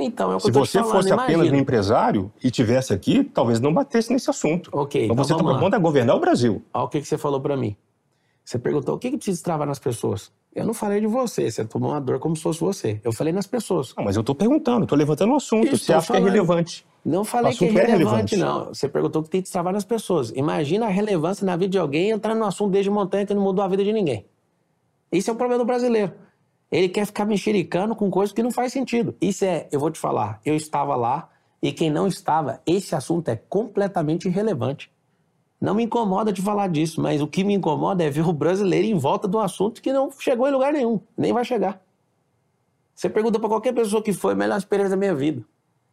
[0.00, 1.56] Então, é o que Se você falando, fosse apenas imagina.
[1.56, 4.70] um empresário e tivesse aqui, talvez não batesse nesse assunto.
[4.72, 6.62] Ok, Mas então você está propondo a governar o Brasil.
[6.72, 7.74] Olha o que, que você falou pra mim.
[8.48, 10.32] Você perguntou o que, que precisa travar nas pessoas.
[10.54, 12.98] Eu não falei de você, você tomou uma dor como se fosse você.
[13.04, 13.94] Eu falei nas pessoas.
[13.94, 15.66] Não, mas eu estou perguntando, estou levantando o assunto.
[15.66, 16.28] Isso, você acha que falando.
[16.28, 16.86] é relevante?
[17.04, 18.36] Não falei que é é relevante, relevante.
[18.38, 18.68] não.
[18.68, 20.30] Você perguntou o que tem que destravar nas pessoas.
[20.30, 23.62] Imagina a relevância na vida de alguém entrar no assunto desde montanha que não mudou
[23.62, 24.24] a vida de ninguém.
[25.12, 26.14] Isso é o problema do brasileiro.
[26.72, 29.14] Ele quer ficar mexericando com coisas que não faz sentido.
[29.20, 31.28] Isso é, eu vou te falar, eu estava lá
[31.60, 34.90] e quem não estava, esse assunto é completamente irrelevante.
[35.60, 38.86] Não me incomoda de falar disso, mas o que me incomoda é ver o brasileiro
[38.86, 41.82] em volta de um assunto que não chegou em lugar nenhum, nem vai chegar.
[42.94, 45.44] Você pergunta para qualquer pessoa que foi a melhor experiência da minha vida.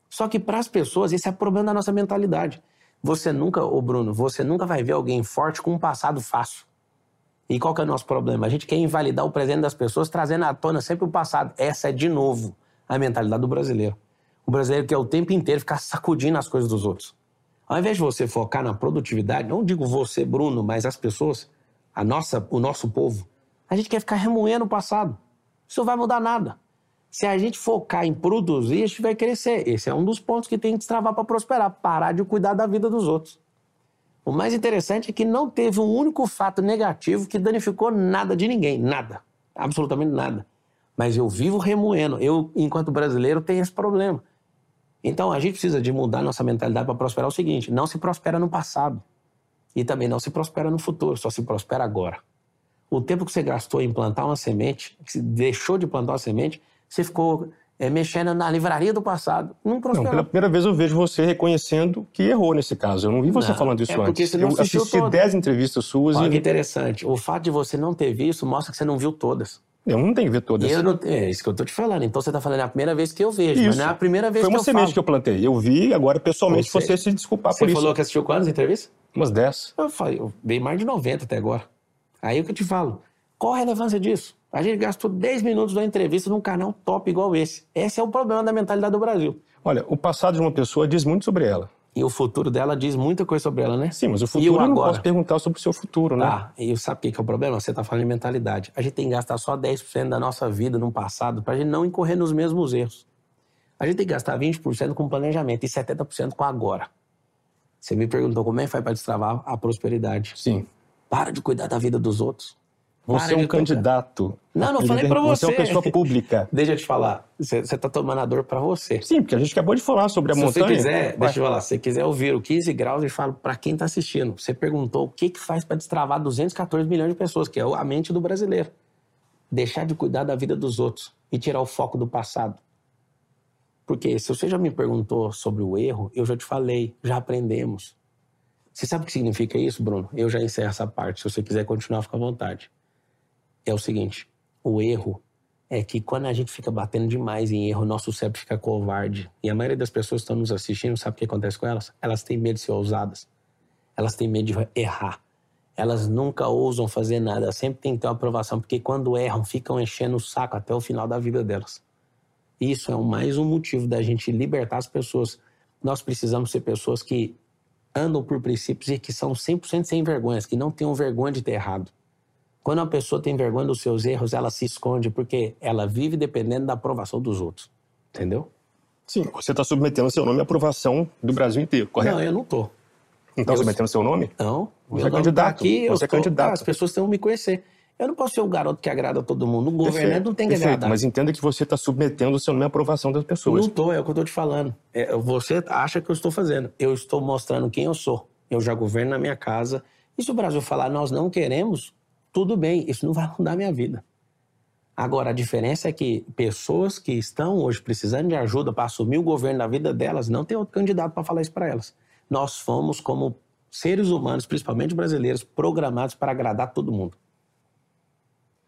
[0.10, 2.62] Só que para as pessoas, esse é o problema da nossa mentalidade.
[3.02, 6.66] Você nunca, ô Bruno, você nunca vai ver alguém forte com um passado fácil.
[7.48, 8.48] E qual que é o nosso problema?
[8.48, 11.54] A gente quer invalidar o presente das pessoas, trazendo à tona sempre o passado.
[11.58, 12.56] Essa é, de novo,
[12.90, 13.96] a mentalidade do brasileiro.
[14.46, 17.16] O brasileiro quer o tempo inteiro ficar sacudindo as coisas dos outros.
[17.68, 21.50] Ao invés de você focar na produtividade, não digo você, Bruno, mas as pessoas,
[21.94, 23.28] a nossa, o nosso povo,
[23.68, 25.18] a gente quer ficar remoendo o passado.
[25.68, 26.60] Isso não vai mudar nada.
[27.10, 29.68] Se a gente focar em produzir, a gente vai crescer.
[29.68, 32.68] Esse é um dos pontos que tem que destravar para prosperar, parar de cuidar da
[32.68, 33.40] vida dos outros.
[34.24, 38.48] O mais interessante é que não teve um único fato negativo que danificou nada de
[38.48, 39.22] ninguém, nada,
[39.56, 40.46] absolutamente nada.
[40.98, 42.18] Mas eu vivo remoendo.
[42.20, 44.24] Eu, enquanto brasileiro, tenho esse problema.
[45.08, 48.40] Então a gente precisa de mudar nossa mentalidade para prosperar o seguinte: não se prospera
[48.40, 49.02] no passado
[49.76, 52.18] e também não se prospera no futuro, só se prospera agora.
[52.90, 56.18] O tempo que você gastou em plantar uma semente, que você deixou de plantar uma
[56.18, 59.56] semente, você ficou é, mexendo na livraria do passado.
[59.64, 60.10] Não Não, prosperou.
[60.10, 63.08] pela primeira vez eu vejo você reconhecendo que errou nesse caso.
[63.08, 64.32] Eu não vi você Não, falando isso é porque antes.
[64.32, 65.12] você não eu assisti todas.
[65.12, 67.06] 10 entrevistas suas Olha que e interessante.
[67.06, 69.62] O fato de você não ter visto mostra que você não viu todas.
[69.86, 70.70] Eu não tenho que ver todas.
[70.72, 72.04] Eu não, é isso que eu tô te falando.
[72.04, 73.78] Então você tá falando, é a primeira vez que eu vejo, mas Isso.
[73.78, 74.94] não é a primeira vez Foi uma que eu semente falo.
[74.94, 75.46] que eu plantei.
[75.48, 77.80] Eu vi, agora pessoalmente Você- você, se desculpar Você por isso.
[77.80, 78.92] falou que assistiu quantas entrevistas?
[79.16, 79.74] Umas 10.
[79.78, 81.64] Eu falei, eu dei mais de 90 até agora.
[82.22, 83.02] Aí o que eu te falo,
[83.38, 84.36] qual a relevância disso?
[84.52, 87.64] A gente gastou 10 minutos da entrevista num canal top igual esse.
[87.76, 89.40] Esse é o problema da mentalidade do Brasil.
[89.64, 91.70] Olha, o passado de uma pessoa diz muito sobre ela.
[91.96, 93.90] E o futuro dela diz muita coisa sobre ela, né?
[93.92, 94.90] Sim, mas o E futuro o eu não agora?
[94.90, 96.26] posso perguntar sobre o seu futuro, né?
[96.26, 97.58] Tá, e sabe o que é o problema?
[97.58, 98.72] Você tá falando de mentalidade.
[98.76, 101.86] A gente tem que gastar só 10% da nossa vida no passado pra gente não
[101.86, 103.08] incorrer nos mesmos erros.
[103.80, 106.90] A gente tem que gastar 20% com planejamento e 70% com agora.
[107.80, 110.34] Você me perguntou como é que faz pra destravar a prosperidade.
[110.36, 110.66] Sim.
[111.10, 112.58] Para de cuidar da vida dos outros.
[113.08, 114.40] Você Para é um candidato.
[114.54, 115.64] Não, não falei pra Você é uma você.
[115.64, 116.50] pessoa pública.
[116.52, 119.00] Deixa eu te falar, você, você tá tomando a dor pra você.
[119.02, 120.66] Sim, porque a gente acabou de falar sobre a Se montanha.
[120.68, 123.34] você quiser, Ué, deixa eu falar, se você quiser ouvir o 15 graus, eu falo
[123.34, 124.34] pra quem tá assistindo.
[124.40, 127.84] Você perguntou o que que faz pra destravar 214 milhões de pessoas, que é a
[127.84, 128.72] mente do brasileiro.
[129.52, 132.56] Deixar de cuidar da vida dos outros e tirar o foco do passado.
[133.86, 137.96] Porque se você já me perguntou sobre o erro, eu já te falei, já aprendemos.
[138.74, 140.10] Você sabe o que significa isso, Bruno?
[140.14, 141.22] Eu já encerro essa parte.
[141.22, 142.72] Se você quiser continuar, fica à vontade.
[143.66, 144.28] É o seguinte:
[144.64, 145.22] o erro
[145.70, 149.30] é que quando a gente fica batendo demais em erro, nosso cérebro fica covarde.
[149.42, 151.92] E a maioria das pessoas que estão nos assistindo, sabe o que acontece com elas?
[152.02, 153.28] Elas têm medo de ser ousadas.
[153.98, 155.22] Elas têm medo de errar.
[155.76, 157.52] Elas nunca ousam fazer nada.
[157.52, 160.80] Sempre tem que ter uma aprovação, porque quando erram, ficam enchendo o saco até o
[160.80, 161.84] final da vida delas.
[162.60, 165.40] Isso é mais um motivo da gente libertar as pessoas.
[165.84, 167.36] Nós precisamos ser pessoas que
[167.94, 171.54] andam por princípios e que são 100% sem vergonhas, que não tenham vergonha de ter
[171.54, 171.92] errado.
[172.66, 176.66] Quando uma pessoa tem vergonha dos seus erros, ela se esconde porque ela vive dependendo
[176.66, 177.70] da aprovação dos outros.
[178.10, 178.50] Entendeu?
[179.06, 182.16] Sim, você está submetendo seu nome à aprovação do Brasil inteiro, correto?
[182.16, 182.62] Não, eu não tô.
[182.62, 184.32] Não está eu- submetendo seu nome?
[184.40, 186.50] Não, Você é nome candidato, tá aqui, eu você é tô- candidato.
[186.50, 187.64] Ah, as pessoas têm que me conhecer.
[188.00, 189.68] Eu não posso ser o garoto que agrada todo mundo.
[189.68, 190.90] O governante não tem que perfeito, agradar.
[190.90, 193.62] Mas entenda que você está submetendo-se a uma aprovação das pessoas.
[193.62, 194.76] Não estou, é o que eu estou te falando.
[194.92, 196.74] É, você acha que eu estou fazendo.
[196.80, 198.28] Eu estou mostrando quem eu sou.
[198.50, 199.84] Eu já governo na minha casa.
[200.18, 201.94] E se o Brasil falar nós não queremos,
[202.36, 204.04] tudo bem, isso não vai mudar a minha vida.
[204.94, 209.24] Agora, a diferença é que pessoas que estão hoje precisando de ajuda para assumir o
[209.24, 211.96] governo da vida delas, não tem outro candidato para falar isso para elas.
[212.30, 213.38] Nós fomos, como
[213.72, 217.16] seres humanos, principalmente brasileiros, programados para agradar todo mundo.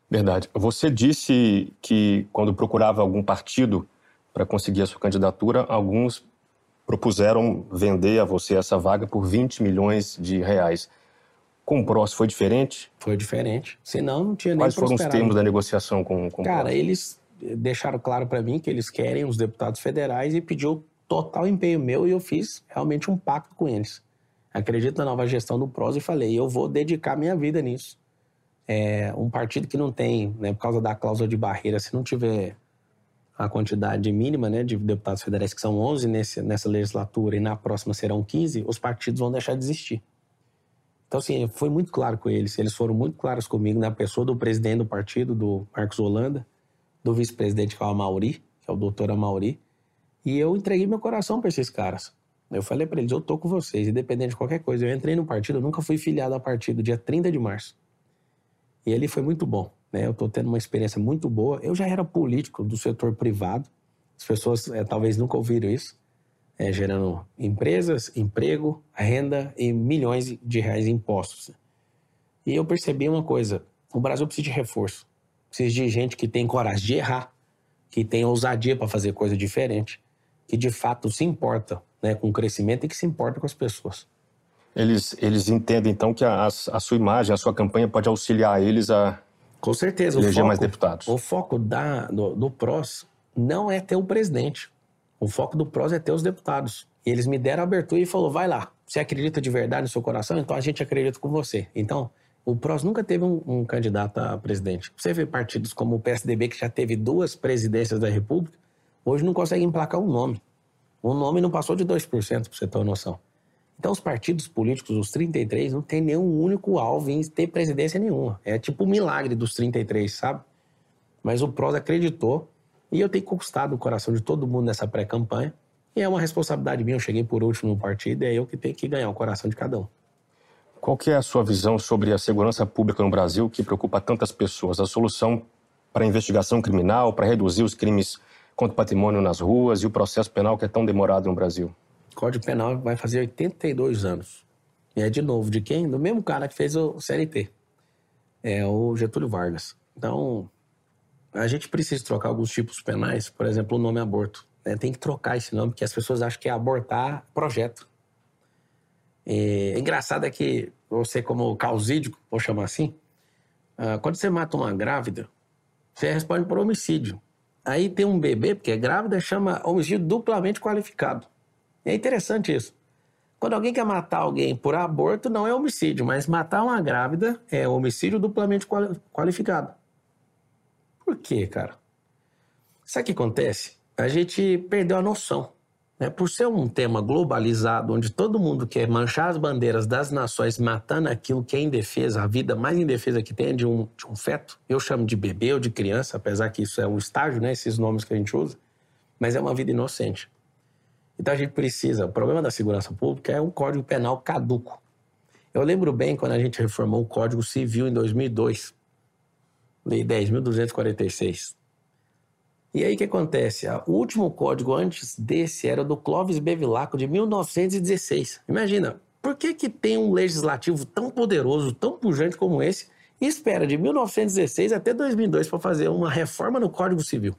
[0.10, 0.50] Verdade.
[0.54, 3.86] Você disse que quando procurava algum partido
[4.34, 6.26] para conseguir a sua candidatura, alguns
[6.86, 10.90] propuseram vender a você essa vaga por 20 milhões de reais.
[11.68, 12.90] Com o PROS foi diferente?
[12.98, 13.78] Foi diferente.
[13.84, 17.20] Senão não tinha nem Quais foram os termos da negociação com, com o Cara, eles
[17.42, 22.08] deixaram claro para mim que eles querem os deputados federais e pediu total empenho meu
[22.08, 24.02] e eu fiz realmente um pacto com eles.
[24.54, 28.00] Acredito na nova gestão do PROS e falei, eu vou dedicar minha vida nisso.
[28.66, 32.02] É um partido que não tem, né, por causa da cláusula de barreira, se não
[32.02, 32.56] tiver
[33.38, 37.58] a quantidade mínima né, de deputados federais, que são 11 nesse, nessa legislatura e na
[37.58, 40.02] próxima serão 15, os partidos vão deixar de existir.
[41.08, 42.58] Então, assim, foi muito claro com eles.
[42.60, 46.46] Eles foram muito claros comigo, na pessoa do presidente do partido, do Marcos Holanda,
[47.04, 49.60] do vice-presidente, que é o Amauri, que é o doutor Amauri.
[50.26, 52.14] E eu entreguei meu coração para esses caras.
[52.52, 54.86] Eu falei para eles, eu tô com vocês, independente de qualquer coisa.
[54.86, 57.78] Eu entrei no partido, eu nunca fui filiado ao partido, dia 30 de março.
[58.86, 60.06] E ele foi muito bom, né?
[60.06, 61.60] Eu tô tendo uma experiência muito boa.
[61.62, 63.70] Eu já era político do setor privado.
[64.18, 65.97] As pessoas é, talvez nunca ouviram isso
[66.58, 71.52] é, gerando empresas, emprego, renda e milhões de reais em impostos.
[72.46, 75.06] E eu percebi uma coisa: o Brasil precisa de reforço.
[75.50, 77.32] Precisa de gente que tem coragem de errar,
[77.90, 80.02] que tem ousadia para fazer coisa diferente,
[80.48, 83.54] que de fato se importa né, com o crescimento e que se importa com as
[83.54, 84.08] pessoas.
[84.76, 88.90] Eles, eles entendem, então, que a, a sua imagem, a sua campanha pode auxiliar eles
[88.90, 89.20] a
[89.60, 91.08] com certeza, eleger foco, mais deputados.
[91.08, 94.70] O foco da, do, do PROS não é ter o presidente.
[95.20, 96.88] O foco do PROS é ter os deputados.
[97.06, 100.02] E eles me deram abertura e falou: vai lá, você acredita de verdade no seu
[100.02, 100.38] coração?
[100.38, 101.68] Então a gente acredita com você.
[101.74, 102.10] Então,
[102.46, 104.92] o PROS nunca teve um, um candidato a presidente.
[104.96, 108.58] Você vê partidos como o PSDB, que já teve duas presidências da República,
[109.04, 110.42] hoje não consegue emplacar um nome.
[111.02, 113.20] O nome não passou de 2%, para você ter uma noção.
[113.80, 118.40] Então, os partidos políticos, os 33, não tem nenhum único alvo em ter presidência nenhuma.
[118.44, 120.42] É tipo o um milagre dos 33, sabe?
[121.22, 122.50] Mas o PROS acreditou
[122.92, 125.54] e eu tenho conquistado o coração de todo mundo nessa pré-campanha.
[125.96, 128.76] E é uma responsabilidade minha, eu cheguei por último no partido, é eu que tenho
[128.76, 129.88] que ganhar o coração de cada um.
[130.80, 134.32] Qual que é a sua visão sobre a segurança pública no Brasil que preocupa tantas
[134.32, 134.80] pessoas?
[134.80, 135.42] A solução
[135.92, 138.20] para a investigação criminal, para reduzir os crimes
[138.56, 141.74] contra o patrimônio nas ruas e o processo penal que é tão demorado no Brasil?
[142.12, 144.46] O Código Penal vai fazer 82 anos.
[144.96, 145.90] E é de novo, de quem?
[145.90, 147.50] Do mesmo cara que fez o CLT.
[148.44, 149.76] É o Getúlio Vargas.
[149.96, 150.50] Então,
[151.38, 154.48] a gente precisa trocar alguns tipos penais, por exemplo, o nome aborto.
[154.66, 154.76] Né?
[154.76, 157.88] Tem que trocar esse nome, porque as pessoas acham que é abortar projeto.
[159.26, 162.96] E, engraçado é que você, como causídico, vou chamar assim,
[163.78, 165.30] uh, quando você mata uma grávida,
[165.94, 167.22] você responde por homicídio.
[167.64, 171.28] Aí tem um bebê, porque é grávida, chama homicídio duplamente qualificado.
[171.86, 172.74] E é interessante isso.
[173.40, 177.68] Quando alguém quer matar alguém por aborto, não é homicídio, mas matar uma grávida é
[177.68, 178.66] homicídio duplamente
[179.14, 179.77] qualificado.
[181.08, 181.78] Por quê, cara?
[182.84, 183.78] Sabe o que acontece?
[183.96, 185.54] A gente perdeu a noção.
[185.98, 186.10] Né?
[186.10, 191.08] Por ser um tema globalizado, onde todo mundo quer manchar as bandeiras das nações, matando
[191.08, 194.18] aquilo que é indefesa, a vida mais indefesa que tem é de um, de um
[194.18, 194.60] feto.
[194.68, 197.54] Eu chamo de bebê ou de criança, apesar que isso é um estágio, né?
[197.54, 198.58] esses nomes que a gente usa,
[199.18, 200.30] mas é uma vida inocente.
[201.18, 202.06] Então a gente precisa.
[202.06, 204.84] O problema da segurança pública é um código penal caduco.
[205.54, 208.76] Eu lembro bem quando a gente reformou o Código Civil em 2002.
[209.88, 211.56] Lei 10.246.
[212.74, 213.66] E aí o que acontece?
[213.88, 218.42] O último código antes desse era do Clóvis Bevilacqua, de 1916.
[218.50, 222.88] Imagina, por que, que tem um legislativo tão poderoso, tão pujante como esse,
[223.20, 227.34] e espera de 1916 até 2002 para fazer uma reforma no Código Civil?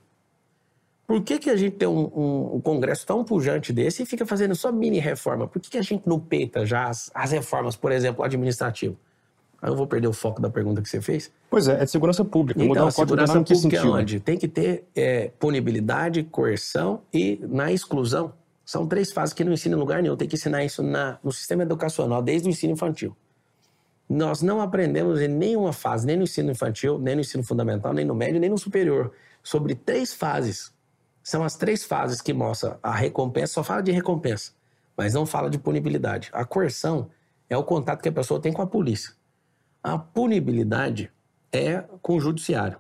[1.07, 4.25] Por que, que a gente tem um, um, um, congresso tão pujante desse e fica
[4.25, 5.47] fazendo só mini reforma?
[5.47, 8.99] Por que, que a gente não peita já as, as reformas, por exemplo, administrativo?
[9.61, 11.33] Aí eu vou perder o foco da pergunta que você fez.
[11.51, 12.61] Pois é, é de segurança pública.
[12.61, 14.21] Então, Mudar a o código segurança penal em que é onde?
[14.21, 18.33] Tem que ter é, punibilidade, coerção e na exclusão.
[18.65, 20.17] São três fases que não ensina em lugar nenhum.
[20.17, 23.17] Tem que ensinar isso na, no sistema educacional, desde o ensino infantil.
[24.09, 28.05] Nós não aprendemos em nenhuma fase, nem no ensino infantil, nem no ensino fundamental, nem
[28.05, 30.73] no médio, nem no superior, sobre três fases.
[31.23, 34.53] São as três fases que mostram a recompensa, só fala de recompensa,
[34.97, 36.31] mas não fala de punibilidade.
[36.33, 37.11] A coerção
[37.51, 39.18] é o contato que a pessoa tem com a polícia.
[39.83, 41.11] A punibilidade
[41.53, 42.79] é com o judiciário.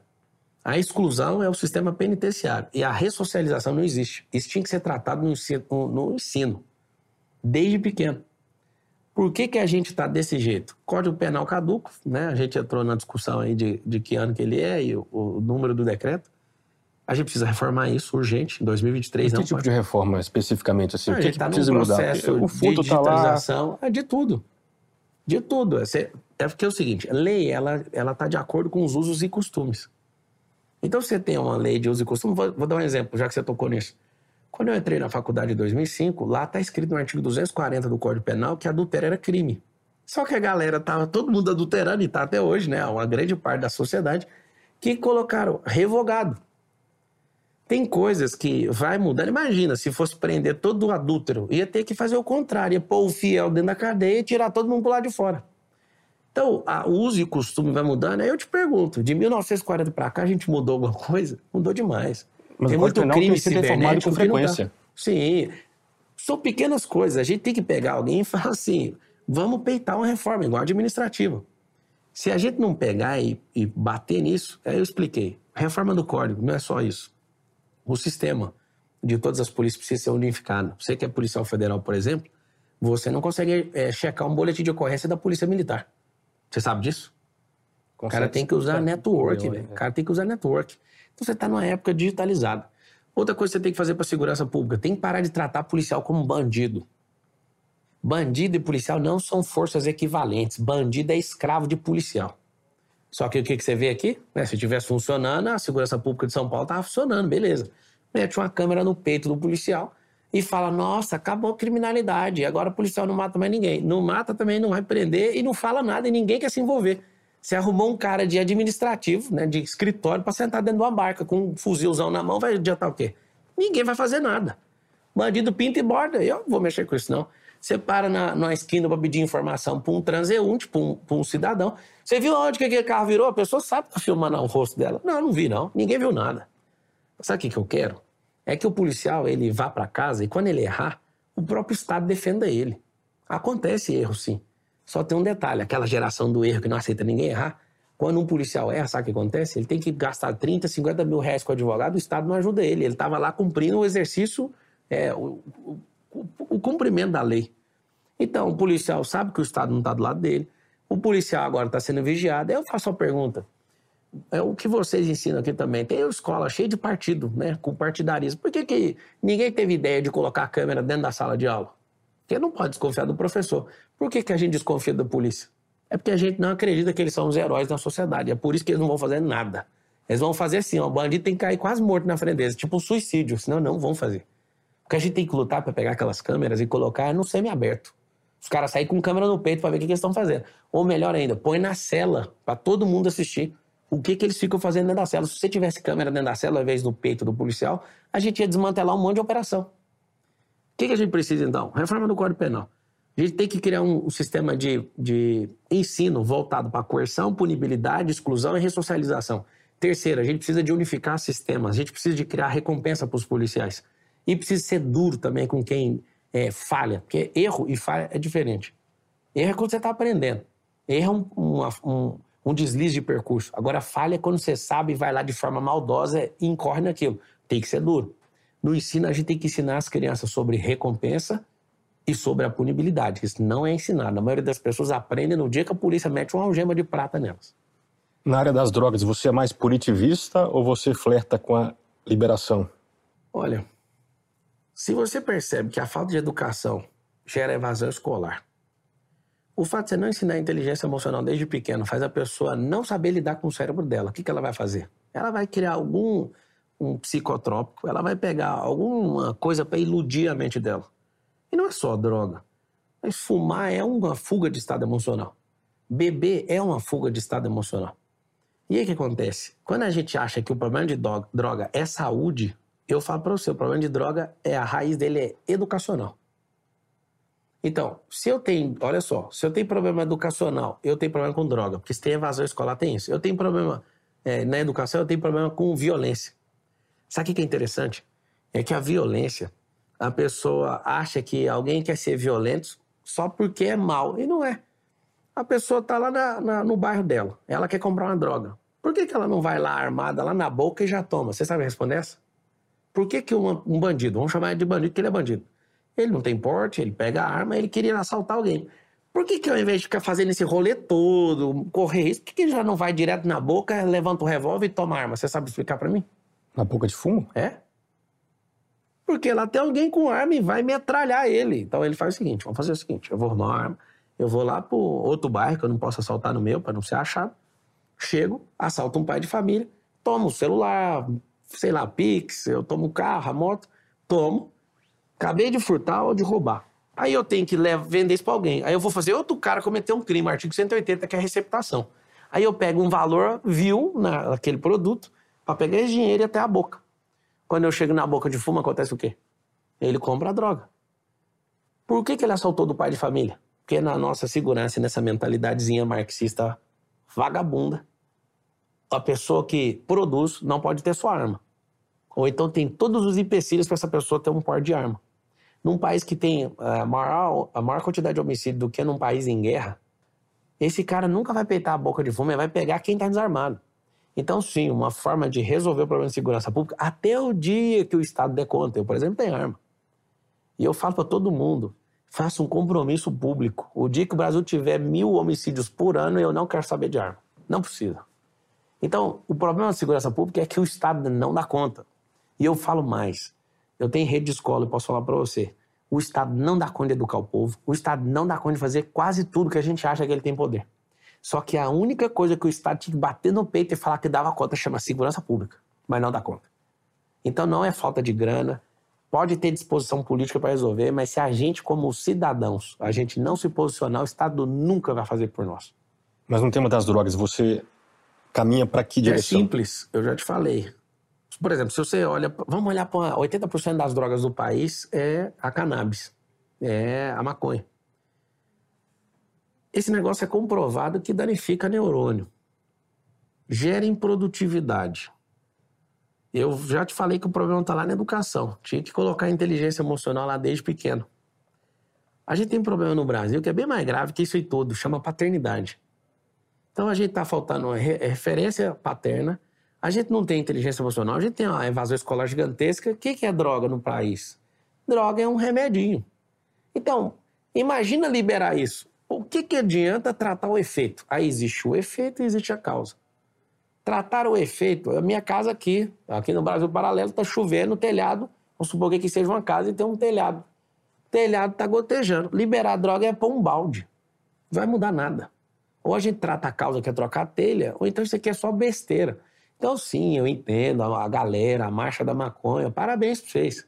[0.64, 2.68] A exclusão é o sistema penitenciário.
[2.74, 4.26] E a ressocialização não existe.
[4.32, 6.64] Isso tinha que ser tratado no ensino, no ensino
[7.42, 8.22] desde pequeno.
[9.14, 10.76] Por que, que a gente está desse jeito?
[10.86, 12.28] Código Penal caduco, né?
[12.28, 15.07] A gente entrou na discussão aí de, de que ano que ele é e o,
[15.11, 16.30] o número do decreto.
[17.07, 19.32] A gente precisa reformar isso urgente, em 2023.
[19.32, 20.94] E que tipo de reforma especificamente?
[20.94, 21.96] Assim, a o gente que, tá que precisa mudar?
[21.96, 23.11] processo O de fundo está lá.
[23.11, 23.78] digitalização.
[23.80, 24.44] É de tudo.
[25.26, 25.78] De tudo.
[25.78, 25.84] É
[26.39, 29.28] é porque é o seguinte, lei, ela ela está de acordo com os usos e
[29.28, 29.89] costumes.
[30.82, 33.26] Então, você tem uma lei de uso e costume, vou, vou dar um exemplo, já
[33.26, 33.97] que você tocou nisso.
[34.51, 38.24] Quando eu entrei na faculdade em 2005, lá está escrito no artigo 240 do Código
[38.24, 39.62] Penal que adultério era crime.
[40.07, 42.84] Só que a galera tava todo mundo adulterando e tá até hoje, né?
[42.86, 44.26] Uma grande parte da sociedade
[44.80, 46.41] que colocaram revogado.
[47.66, 49.28] Tem coisas que vai mudando.
[49.28, 53.11] Imagina, se fosse prender todo adúltero, ia ter que fazer o contrário, ia pôr o
[53.11, 55.45] fiel dentro da cadeia e tirar todo mundo pro lado de fora.
[56.39, 58.20] Então, a, o uso e costume vai mudando.
[58.20, 61.36] Aí eu te pergunto, de 1940 para cá a gente mudou alguma coisa?
[61.53, 62.28] Mudou demais.
[62.57, 64.16] Mas tem muito crime com cibernético tá.
[64.16, 64.72] frequência.
[64.95, 65.51] Sim,
[66.16, 67.16] são pequenas coisas.
[67.16, 68.95] A gente tem que pegar alguém e falar assim:
[69.26, 71.45] vamos peitar uma reforma, igual a administrativa.
[72.12, 75.39] Se a gente não pegar e, e bater nisso, aí eu expliquei.
[75.53, 77.12] Reforma do código não é só isso.
[77.84, 78.55] O sistema
[79.03, 80.74] de todas as polícias precisa ser unificado.
[80.78, 82.30] Você que é policial federal, por exemplo,
[82.80, 85.89] você não consegue é, checar um boletim de ocorrência da Polícia Militar.
[86.51, 87.14] Você sabe disso?
[88.01, 89.61] O cara tem que usar network, é.
[89.61, 90.76] O cara tem que usar network.
[91.14, 92.68] Então você está numa época digitalizada.
[93.14, 95.64] Outra coisa que você tem que fazer para segurança pública, tem que parar de tratar
[95.64, 96.86] policial como bandido.
[98.01, 100.59] Bandido e policial não são forças equivalentes.
[100.59, 102.38] Bandido é escravo de policial.
[103.11, 104.18] Só que o que, que você vê aqui?
[104.32, 107.68] Né, se tivesse funcionando, a segurança pública de São Paulo estava funcionando, beleza.
[108.14, 109.94] Mete uma câmera no peito do policial
[110.33, 113.81] e fala: nossa, acabou a criminalidade, agora o policial não mata mais ninguém.
[113.81, 117.01] Não mata também, não vai prender e não fala nada e ninguém quer se envolver.
[117.41, 121.24] Você arrumou um cara de administrativo, né, de escritório, para sentar dentro de uma barca
[121.24, 123.14] com um fuzilzão na mão, vai adiantar o quê?
[123.57, 124.59] Ninguém vai fazer nada.
[125.14, 127.26] Bandido pinta e borda, eu não vou mexer com isso, não.
[127.61, 131.74] Você para na, na esquina para pedir informação para um transeunte, para um, um cidadão.
[132.05, 133.26] Você viu onde que aquele carro virou?
[133.26, 135.01] A pessoa sabe que tá filmando o rosto dela.
[135.05, 135.70] Não, não vi, não.
[135.74, 136.49] Ninguém viu nada.
[137.20, 138.01] Sabe o que, que eu quero?
[138.49, 141.03] É que o policial ele vá para casa e quando ele errar,
[141.36, 142.80] o próprio Estado defenda ele.
[143.28, 144.40] Acontece erro, sim.
[144.86, 147.61] Só tem um detalhe: aquela geração do erro que não aceita ninguém errar.
[147.99, 149.59] Quando um policial erra, sabe o que acontece?
[149.59, 152.64] Ele tem que gastar 30, 50 mil reais com o advogado, o Estado não ajuda
[152.64, 152.84] ele.
[152.84, 154.51] Ele estava lá cumprindo o exercício,
[154.88, 155.78] é, o, o-
[156.49, 157.53] o- cumprimento da lei.
[158.18, 160.49] Então, o policial sabe que o Estado não está do lado dele.
[160.88, 162.51] O policial agora está sendo vigiado.
[162.51, 163.44] Aí eu faço a pergunta:
[164.30, 165.84] é o que vocês ensinam aqui também.
[165.84, 167.59] Tem escola cheia de partido, né?
[167.61, 168.40] Com partidarismo.
[168.40, 171.74] Por que, que ninguém teve ideia de colocar a câmera dentro da sala de aula?
[172.26, 173.66] Porque não pode desconfiar do professor.
[173.98, 175.48] Por que, que a gente desconfia da polícia?
[175.90, 178.30] É porque a gente não acredita que eles são os heróis da sociedade.
[178.30, 179.66] É por isso que eles não vão fazer nada.
[180.09, 182.56] Eles vão fazer assim, ó, o bandido tem que cair quase morto na frente deles,
[182.56, 184.24] tipo um suicídio, senão não vão fazer.
[184.84, 187.94] O que a gente tem que lutar para pegar aquelas câmeras e colocar no semi-aberto.
[188.40, 190.44] Os caras saírem com câmera no peito para ver o que, que eles estão fazendo.
[190.72, 193.54] Ou melhor ainda, põe na cela para todo mundo assistir
[193.91, 195.26] o que, que eles ficam fazendo dentro da cela.
[195.26, 198.41] Se você tivesse câmera dentro da cela ao invés do peito do policial, a gente
[198.41, 199.62] ia desmantelar um monte de operação.
[199.62, 199.66] O
[200.76, 201.70] que, que a gente precisa então?
[201.70, 202.70] Reforma do Código Penal.
[203.16, 208.12] A gente tem que criar um, um sistema de, de ensino voltado para coerção, punibilidade,
[208.12, 209.45] exclusão e ressocialização.
[209.80, 213.24] Terceiro, a gente precisa de unificar sistemas, a gente precisa de criar recompensa para os
[213.24, 213.82] policiais.
[214.26, 218.72] E precisa ser duro também com quem é, falha, porque erro e falha é diferente.
[219.34, 220.43] Erro é quando você está aprendendo.
[220.86, 223.51] Erro é um, uma- um, um deslize de percurso.
[223.55, 227.20] Agora, falha é quando você sabe e vai lá de forma maldosa e incorre naquilo.
[227.47, 228.14] Tem que ser duro.
[228.62, 231.45] No ensino, a gente tem que ensinar as crianças sobre recompensa
[232.07, 233.24] e sobre a punibilidade.
[233.24, 234.18] Isso não é ensinado.
[234.18, 237.18] A maioria das pessoas aprende no dia que a polícia mete uma algema de prata
[237.18, 237.55] nelas.
[238.24, 241.74] Na área das drogas, você é mais punitivista ou você flerta com a
[242.07, 242.68] liberação?
[243.32, 243.64] Olha,
[244.74, 246.84] se você percebe que a falta de educação
[247.26, 248.45] gera evasão escolar,
[249.59, 253.11] o fato de você não ensinar inteligência emocional desde pequeno faz a pessoa não saber
[253.11, 254.11] lidar com o cérebro dela.
[254.11, 254.88] O que, que ela vai fazer?
[255.12, 256.30] Ela vai criar algum
[256.78, 260.84] um psicotrópico, ela vai pegar alguma coisa para iludir a mente dela.
[261.50, 262.44] E não é só droga.
[263.02, 265.34] Mas fumar é uma fuga de estado emocional.
[265.90, 267.96] Beber é uma fuga de estado emocional.
[268.70, 269.54] E aí o que acontece?
[269.64, 272.56] Quando a gente acha que o problema de droga é saúde,
[272.86, 276.16] eu falo para você, o problema de droga é a raiz dele é educacional.
[277.62, 281.46] Então, se eu tenho, olha só, se eu tenho problema educacional, eu tenho problema com
[281.46, 283.11] droga, porque se tem evasão escolar, tem isso.
[283.11, 283.82] Eu tenho problema
[284.24, 286.32] é, na educação, eu tenho problema com violência.
[287.09, 288.04] Sabe o que é interessante?
[288.52, 289.52] É que a violência,
[289.98, 294.62] a pessoa acha que alguém quer ser violento só porque é mal, e não é.
[295.34, 298.56] A pessoa tá lá na, na, no bairro dela, ela quer comprar uma droga.
[298.80, 301.32] Por que, que ela não vai lá armada, lá na boca e já toma?
[301.32, 302.18] Você sabe responder essa?
[302.92, 305.44] Por que, que um, um bandido, vamos chamar ele de bandido, porque ele é bandido.
[306.03, 308.68] Ele não tem porte, ele pega a arma, ele queria assaltar alguém.
[309.12, 312.34] Por que, que ao invés de ficar fazendo esse rolê todo, correr risco, por que,
[312.36, 315.16] que ele já não vai direto na boca, levanta o revólver e toma a arma?
[315.16, 316.05] Você sabe explicar para mim?
[316.57, 317.28] Na boca de fumo?
[317.34, 317.57] É.
[319.05, 321.61] Porque lá tem alguém com arma e vai metralhar ele.
[321.61, 323.78] Então ele faz o seguinte: vamos fazer o seguinte, eu vou arrumar uma arma,
[324.18, 326.82] eu vou lá pro outro bairro que eu não posso assaltar no meu para não
[326.82, 327.32] ser achado.
[327.99, 329.68] Chego, assalto um pai de família,
[330.05, 331.09] tomo o celular,
[331.46, 333.68] sei lá, Pix, eu tomo o carro, a moto,
[334.07, 334.53] tomo,
[335.19, 336.64] acabei de furtar ou de roubar.
[336.97, 337.57] Aí eu tenho que
[337.87, 338.62] vender isso para alguém.
[338.64, 341.89] Aí eu vou fazer outro cara cometer um crime, artigo 180, que é a receptação.
[342.31, 345.11] Aí eu pego um valor vil naquele produto
[345.45, 346.81] para pegar esse dinheiro e até a boca.
[347.47, 349.16] Quando eu chego na boca de fumo, acontece o quê?
[349.81, 350.69] Ele compra a droga.
[351.87, 353.41] Por que, que ele assaltou do pai de família?
[353.64, 356.59] Porque na nossa segurança nessa mentalidadezinha marxista
[357.14, 357.87] vagabunda,
[358.91, 361.41] a pessoa que produz não pode ter sua arma.
[362.14, 365.01] Ou então tem todos os empecilhos para essa pessoa ter um porte de arma.
[365.62, 368.98] Num país que tem eh, a maior, a maior quantidade de homicídio do que num
[368.98, 369.78] país em guerra,
[370.59, 373.61] esse cara nunca vai peitar a boca de fumo, ele vai pegar quem está desarmado.
[374.16, 377.94] Então, sim, uma forma de resolver o problema de segurança pública, até o dia que
[377.94, 378.78] o Estado der conta.
[378.78, 379.59] Eu, por exemplo, tenho arma.
[380.59, 381.72] E eu falo para todo mundo,
[382.11, 383.70] faça um compromisso público.
[383.72, 386.98] O dia que o Brasil tiver mil homicídios por ano, eu não quero saber de
[386.98, 387.18] arma.
[387.48, 388.00] Não precisa.
[388.82, 391.86] Então, o problema da segurança pública é que o Estado não dá conta.
[392.40, 393.32] E eu falo mais.
[393.79, 395.55] Eu tenho rede de escola, eu posso falar para você.
[395.91, 398.61] O Estado não dá conta de educar o povo, o Estado não dá conta de
[398.61, 400.66] fazer quase tudo que a gente acha que ele tem poder.
[401.22, 403.99] Só que a única coisa que o Estado tinha que bater no peito e falar
[403.99, 405.57] que dava conta chama segurança pública,
[405.87, 406.49] mas não dá conta.
[407.24, 408.62] Então não é falta de grana,
[409.11, 413.37] pode ter disposição política para resolver, mas se a gente, como cidadãos, a gente não
[413.37, 415.74] se posicionar, o Estado nunca vai fazer por nós.
[416.26, 417.64] Mas no tema das drogas, você
[418.33, 419.39] caminha para que direção?
[419.39, 420.72] É simples, eu já te falei.
[421.41, 425.51] Por exemplo, se você olha, vamos olhar para 80% das drogas do país é a
[425.51, 426.14] cannabis,
[426.61, 427.64] é a maconha.
[429.72, 432.26] Esse negócio é comprovado que danifica neurônio,
[433.49, 435.12] gera improdutividade.
[436.34, 438.59] Eu já te falei que o problema está lá na educação.
[438.62, 441.07] Tinha que colocar a inteligência emocional lá desde pequeno.
[442.26, 444.43] A gente tem um problema no Brasil que é bem mais grave que isso e
[444.43, 445.80] tudo, chama paternidade.
[446.72, 449.41] Então a gente está faltando uma referência paterna
[449.81, 452.91] a gente não tem inteligência emocional, a gente tem uma evasão escolar gigantesca.
[452.91, 454.39] O que é droga no país?
[454.87, 456.05] Droga é um remedinho.
[456.74, 457.14] Então,
[457.55, 458.89] imagina liberar isso.
[459.09, 461.05] O que, que adianta tratar o efeito?
[461.09, 462.95] Aí existe o efeito e existe a causa.
[463.85, 468.29] Tratar o efeito, a minha casa aqui, aqui no Brasil Paralelo, está chovendo, telhado.
[468.59, 470.45] Vamos supor que seja uma casa e tem um telhado.
[471.07, 472.29] O telhado está gotejando.
[472.37, 473.89] Liberar droga é pôr um balde.
[474.51, 475.31] Não vai mudar nada.
[475.83, 478.29] Ou a gente trata a causa que é trocar a telha, ou então isso aqui
[478.29, 479.18] é só besteira.
[479.59, 483.66] Então, sim, eu entendo a galera, a marcha da maconha, parabéns para vocês.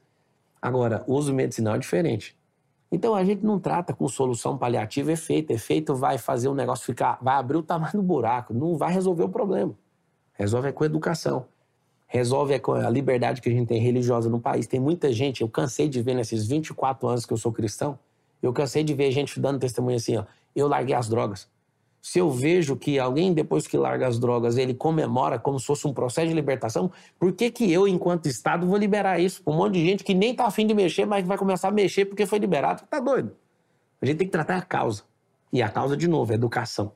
[0.62, 2.38] Agora, uso medicinal é diferente.
[2.93, 5.51] Então, a gente não trata com solução paliativa efeito.
[5.51, 9.24] Efeito vai fazer o negócio ficar, vai abrir o tamanho do buraco, não vai resolver
[9.24, 9.74] o problema.
[10.34, 11.47] Resolve é com educação.
[12.07, 14.68] Resolve é com a liberdade que a gente tem religiosa no país.
[14.68, 17.99] Tem muita gente, eu cansei de ver nesses 24 anos que eu sou cristão,
[18.41, 20.24] eu cansei de ver gente dando testemunho assim, ó,
[20.55, 21.49] eu larguei as drogas
[22.03, 25.87] se eu vejo que alguém, depois que larga as drogas, ele comemora como se fosse
[25.87, 29.57] um processo de libertação, por que, que eu, enquanto Estado, vou liberar isso para um
[29.57, 32.25] monte de gente que nem tá afim de mexer, mas vai começar a mexer porque
[32.25, 32.83] foi liberado?
[32.89, 33.37] Tá doido.
[34.01, 35.03] A gente tem que tratar a causa.
[35.53, 36.93] E a causa, de novo, é educação.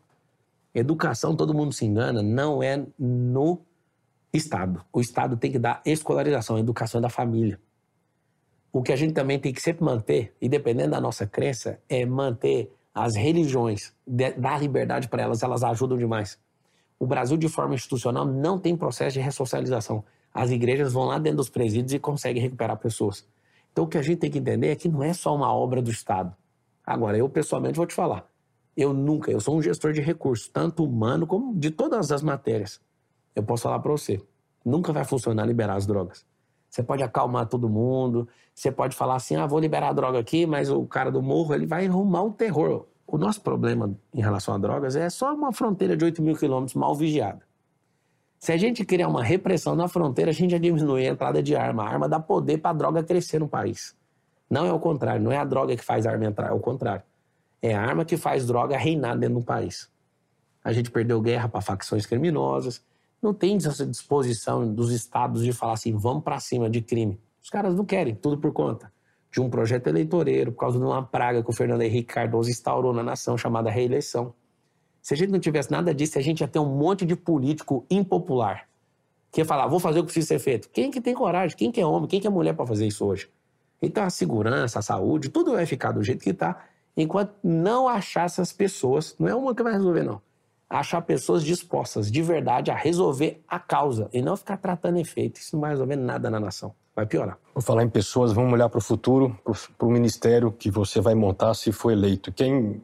[0.74, 3.60] Educação, todo mundo se engana, não é no
[4.32, 4.84] Estado.
[4.92, 7.60] O Estado tem que dar escolarização, educação é da família.
[8.72, 12.04] O que a gente também tem que sempre manter, e dependendo da nossa crença, é
[12.04, 16.38] manter as religiões, dar liberdade para elas, elas ajudam demais.
[16.98, 20.04] O Brasil, de forma institucional, não tem processo de ressocialização.
[20.32, 23.26] As igrejas vão lá dentro dos presídios e conseguem recuperar pessoas.
[23.72, 25.82] Então, o que a gente tem que entender é que não é só uma obra
[25.82, 26.34] do Estado.
[26.86, 28.28] Agora, eu pessoalmente vou te falar.
[28.76, 32.80] Eu nunca, eu sou um gestor de recursos, tanto humano como de todas as matérias.
[33.34, 34.20] Eu posso falar para você,
[34.64, 36.24] nunca vai funcionar liberar as drogas.
[36.74, 40.44] Você pode acalmar todo mundo, você pode falar assim, ah, vou liberar a droga aqui,
[40.44, 42.86] mas o cara do morro, ele vai arrumar o terror.
[43.06, 46.74] O nosso problema em relação a drogas é só uma fronteira de 8 mil quilômetros
[46.74, 47.42] mal vigiada.
[48.40, 51.54] Se a gente criar uma repressão na fronteira, a gente já diminui a entrada de
[51.54, 51.84] arma.
[51.84, 53.94] A arma dá poder para a droga crescer no país.
[54.50, 56.58] Não é o contrário, não é a droga que faz a arma entrar, é o
[56.58, 57.04] contrário.
[57.62, 59.88] É a arma que faz droga reinar dentro do país.
[60.64, 62.82] A gente perdeu guerra para facções criminosas,
[63.24, 67.20] não tem essa disposição dos estados de falar assim, vamos para cima de crime.
[67.42, 68.92] Os caras não querem, tudo por conta
[69.32, 72.92] de um projeto eleitoreiro, por causa de uma praga que o Fernando Henrique Cardoso instaurou
[72.92, 74.32] na nação, chamada reeleição.
[75.02, 77.84] Se a gente não tivesse nada disso, a gente ia ter um monte de político
[77.90, 78.68] impopular
[79.34, 80.70] que ia falar, vou fazer o que precisa ser feito.
[80.70, 81.56] Quem que tem coragem?
[81.56, 82.08] Quem que é homem?
[82.08, 83.28] Quem que é mulher para fazer isso hoje?
[83.82, 86.64] Então a segurança, a saúde, tudo vai ficar do jeito que está,
[86.96, 90.22] enquanto não achar essas pessoas, não é uma que vai resolver, não.
[90.68, 95.38] Achar pessoas dispostas de verdade a resolver a causa e não ficar tratando efeito.
[95.40, 96.74] Isso não vai resolver nada na nação.
[96.94, 97.38] Vai piorar.
[97.52, 99.38] Vou falar em pessoas, vamos olhar para o futuro,
[99.76, 102.32] para o ministério que você vai montar se for eleito.
[102.32, 102.82] Quem,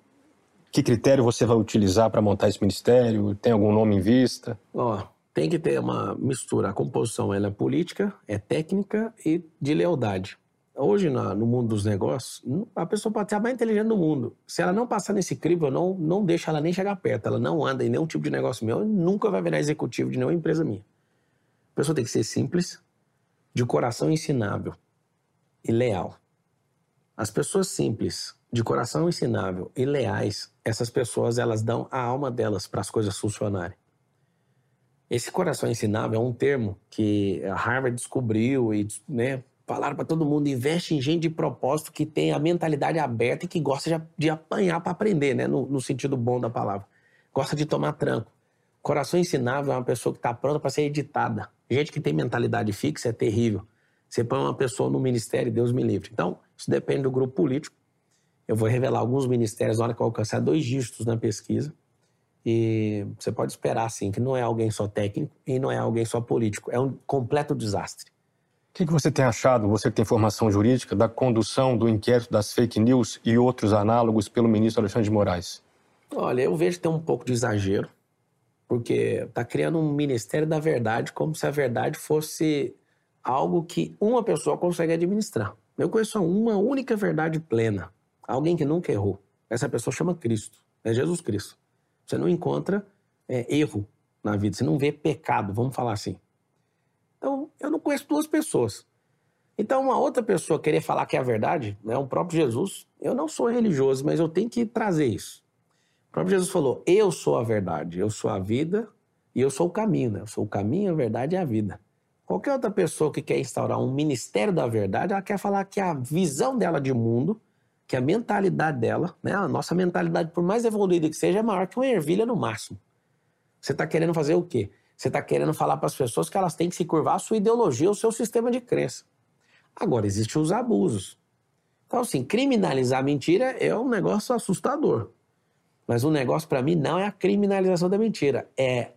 [0.72, 3.35] que critério você vai utilizar para montar esse ministério?
[3.37, 4.59] Tem algum nome em vista?
[4.74, 5.03] Ó,
[5.33, 6.70] tem que ter uma mistura.
[6.70, 10.37] A composição ela é política, é técnica e de lealdade.
[10.83, 12.43] Hoje, no mundo dos negócios,
[12.74, 14.35] a pessoa pode ser a mais inteligente do mundo.
[14.47, 17.26] Se ela não passar nesse crivo, eu não, não deixo ela nem chegar perto.
[17.26, 20.33] Ela não anda em nenhum tipo de negócio meu, nunca vai virar executivo de nenhuma
[20.33, 20.83] empresa minha.
[21.74, 22.83] A pessoa tem que ser simples,
[23.53, 24.74] de coração ensinável
[25.62, 26.16] e leal.
[27.14, 32.66] As pessoas simples, de coração ensinável e leais, essas pessoas elas dão a alma delas
[32.66, 33.76] para as coisas funcionarem.
[35.11, 40.27] Esse coração ensinável é um termo que a Harvard descobriu e né, falaram para todo
[40.27, 44.05] mundo: investe em gente de propósito que tem a mentalidade aberta e que gosta de,
[44.18, 46.85] de apanhar para aprender, né, no, no, sentido bom da palavra.
[47.33, 48.33] Gosta de tomar tranco.
[48.83, 51.49] Coração ensinável é uma pessoa que está pronta para ser editada.
[51.71, 53.62] Gente que tem mentalidade fixa é terrível.
[54.09, 56.11] Você põe uma pessoa no ministério, Deus me livre.
[56.12, 57.77] Então, isso depende do grupo político.
[58.49, 61.73] Eu vou revelar alguns ministérios na hora que eu alcançar dois dígitos na pesquisa.
[62.45, 66.05] E você pode esperar, assim, que não é alguém só técnico e não é alguém
[66.05, 66.73] só político.
[66.73, 68.11] É um completo desastre.
[68.71, 72.31] O que, que você tem achado, você que tem formação jurídica, da condução do inquérito
[72.31, 75.62] das fake news e outros análogos pelo ministro Alexandre de Moraes?
[76.14, 77.89] Olha, eu vejo que tem um pouco de exagero,
[78.68, 82.75] porque está criando um Ministério da Verdade como se a verdade fosse
[83.23, 85.55] algo que uma pessoa consegue administrar.
[85.77, 87.93] Eu conheço uma única verdade plena,
[88.23, 89.21] alguém que nunca errou.
[89.49, 91.59] Essa pessoa chama Cristo, é Jesus Cristo.
[92.07, 92.87] Você não encontra
[93.29, 93.87] é, erro
[94.23, 96.16] na vida, você não vê pecado, vamos falar assim.
[97.91, 98.86] Conheço duas pessoas.
[99.59, 103.16] Então, uma outra pessoa querer falar que é a verdade, né, o próprio Jesus, eu
[103.16, 105.43] não sou religioso, mas eu tenho que trazer isso.
[106.09, 108.88] O próprio Jesus falou: Eu sou a verdade, eu sou a vida
[109.34, 110.20] e eu sou o caminho, né?
[110.20, 111.80] Eu sou o caminho, a verdade e a vida.
[112.24, 115.93] Qualquer outra pessoa que quer instaurar um ministério da verdade, ela quer falar que a
[115.93, 117.41] visão dela de mundo
[117.88, 121.66] que a mentalidade dela, né, a nossa mentalidade, por mais evoluída que seja, é maior
[121.66, 122.78] que uma ervilha no máximo.
[123.61, 124.70] Você está querendo fazer o quê?
[125.01, 127.38] Você está querendo falar para as pessoas que elas têm que se curvar à sua
[127.38, 129.03] ideologia, ao seu sistema de crença.
[129.74, 131.18] Agora, existem os abusos.
[131.86, 135.09] Então, assim, criminalizar a mentira é um negócio assustador.
[135.86, 138.51] Mas o negócio, para mim, não é a criminalização da mentira.
[138.59, 138.90] É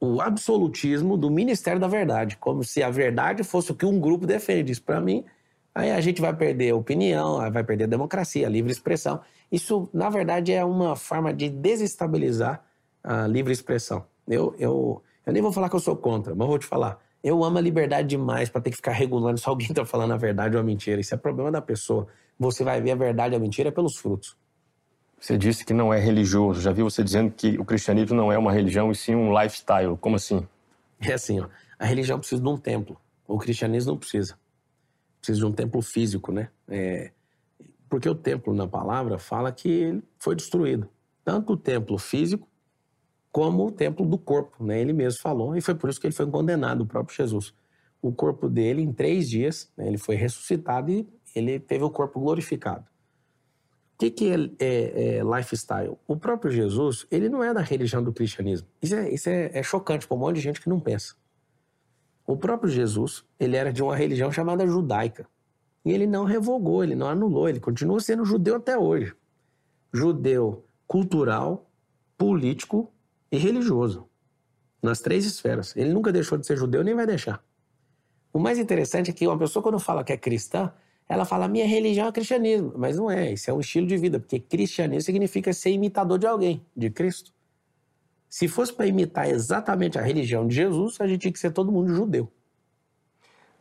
[0.00, 2.36] o absolutismo do Ministério da Verdade.
[2.36, 4.72] Como se a verdade fosse o que um grupo defende.
[4.72, 5.24] Isso, para mim,
[5.72, 9.20] Aí a gente vai perder a opinião, vai perder a democracia, a livre expressão.
[9.52, 12.64] Isso, na verdade, é uma forma de desestabilizar
[13.04, 14.04] a livre expressão.
[14.28, 16.98] Eu, eu, eu nem vou falar que eu sou contra, mas vou te falar.
[17.22, 20.16] Eu amo a liberdade demais para ter que ficar regulando se alguém está falando a
[20.16, 21.00] verdade ou a mentira.
[21.00, 22.06] Isso é problema da pessoa.
[22.38, 24.36] Você vai ver a verdade e a mentira pelos frutos.
[25.18, 26.60] Você disse que não é religioso.
[26.60, 29.96] Já vi você dizendo que o cristianismo não é uma religião e sim um lifestyle.
[29.96, 30.46] Como assim?
[31.00, 31.48] É assim, ó.
[31.76, 32.96] A religião precisa de um templo.
[33.26, 34.38] O cristianismo não precisa
[35.20, 36.48] precisa de um templo físico, né?
[36.68, 37.10] É,
[37.88, 40.88] porque o templo, na palavra, fala que ele foi destruído.
[41.24, 42.48] Tanto o templo físico
[43.38, 44.80] como o templo do corpo, né?
[44.80, 47.54] Ele mesmo falou, e foi por isso que ele foi condenado, o próprio Jesus.
[48.02, 52.18] O corpo dele, em três dias, né, ele foi ressuscitado e ele teve o corpo
[52.18, 52.84] glorificado.
[53.94, 55.96] O que, que é, é, é, lifestyle?
[56.04, 58.66] O próprio Jesus, ele não é da religião do cristianismo.
[58.82, 61.14] Isso é, isso é, é chocante para um monte de gente que não pensa.
[62.26, 65.28] O próprio Jesus, ele era de uma religião chamada judaica.
[65.84, 69.14] E ele não revogou, ele não anulou, ele continua sendo judeu até hoje.
[69.94, 71.70] Judeu cultural,
[72.16, 72.92] político
[73.30, 74.08] e religioso.
[74.82, 75.74] Nas três esferas.
[75.76, 77.42] Ele nunca deixou de ser judeu, nem vai deixar.
[78.32, 80.72] O mais interessante é que uma pessoa, quando fala que é cristã,
[81.08, 82.72] ela fala: minha religião é cristianismo.
[82.76, 86.26] Mas não é, isso é um estilo de vida, porque cristianismo significa ser imitador de
[86.26, 87.32] alguém, de Cristo.
[88.28, 91.72] Se fosse para imitar exatamente a religião de Jesus, a gente tinha que ser todo
[91.72, 92.30] mundo judeu.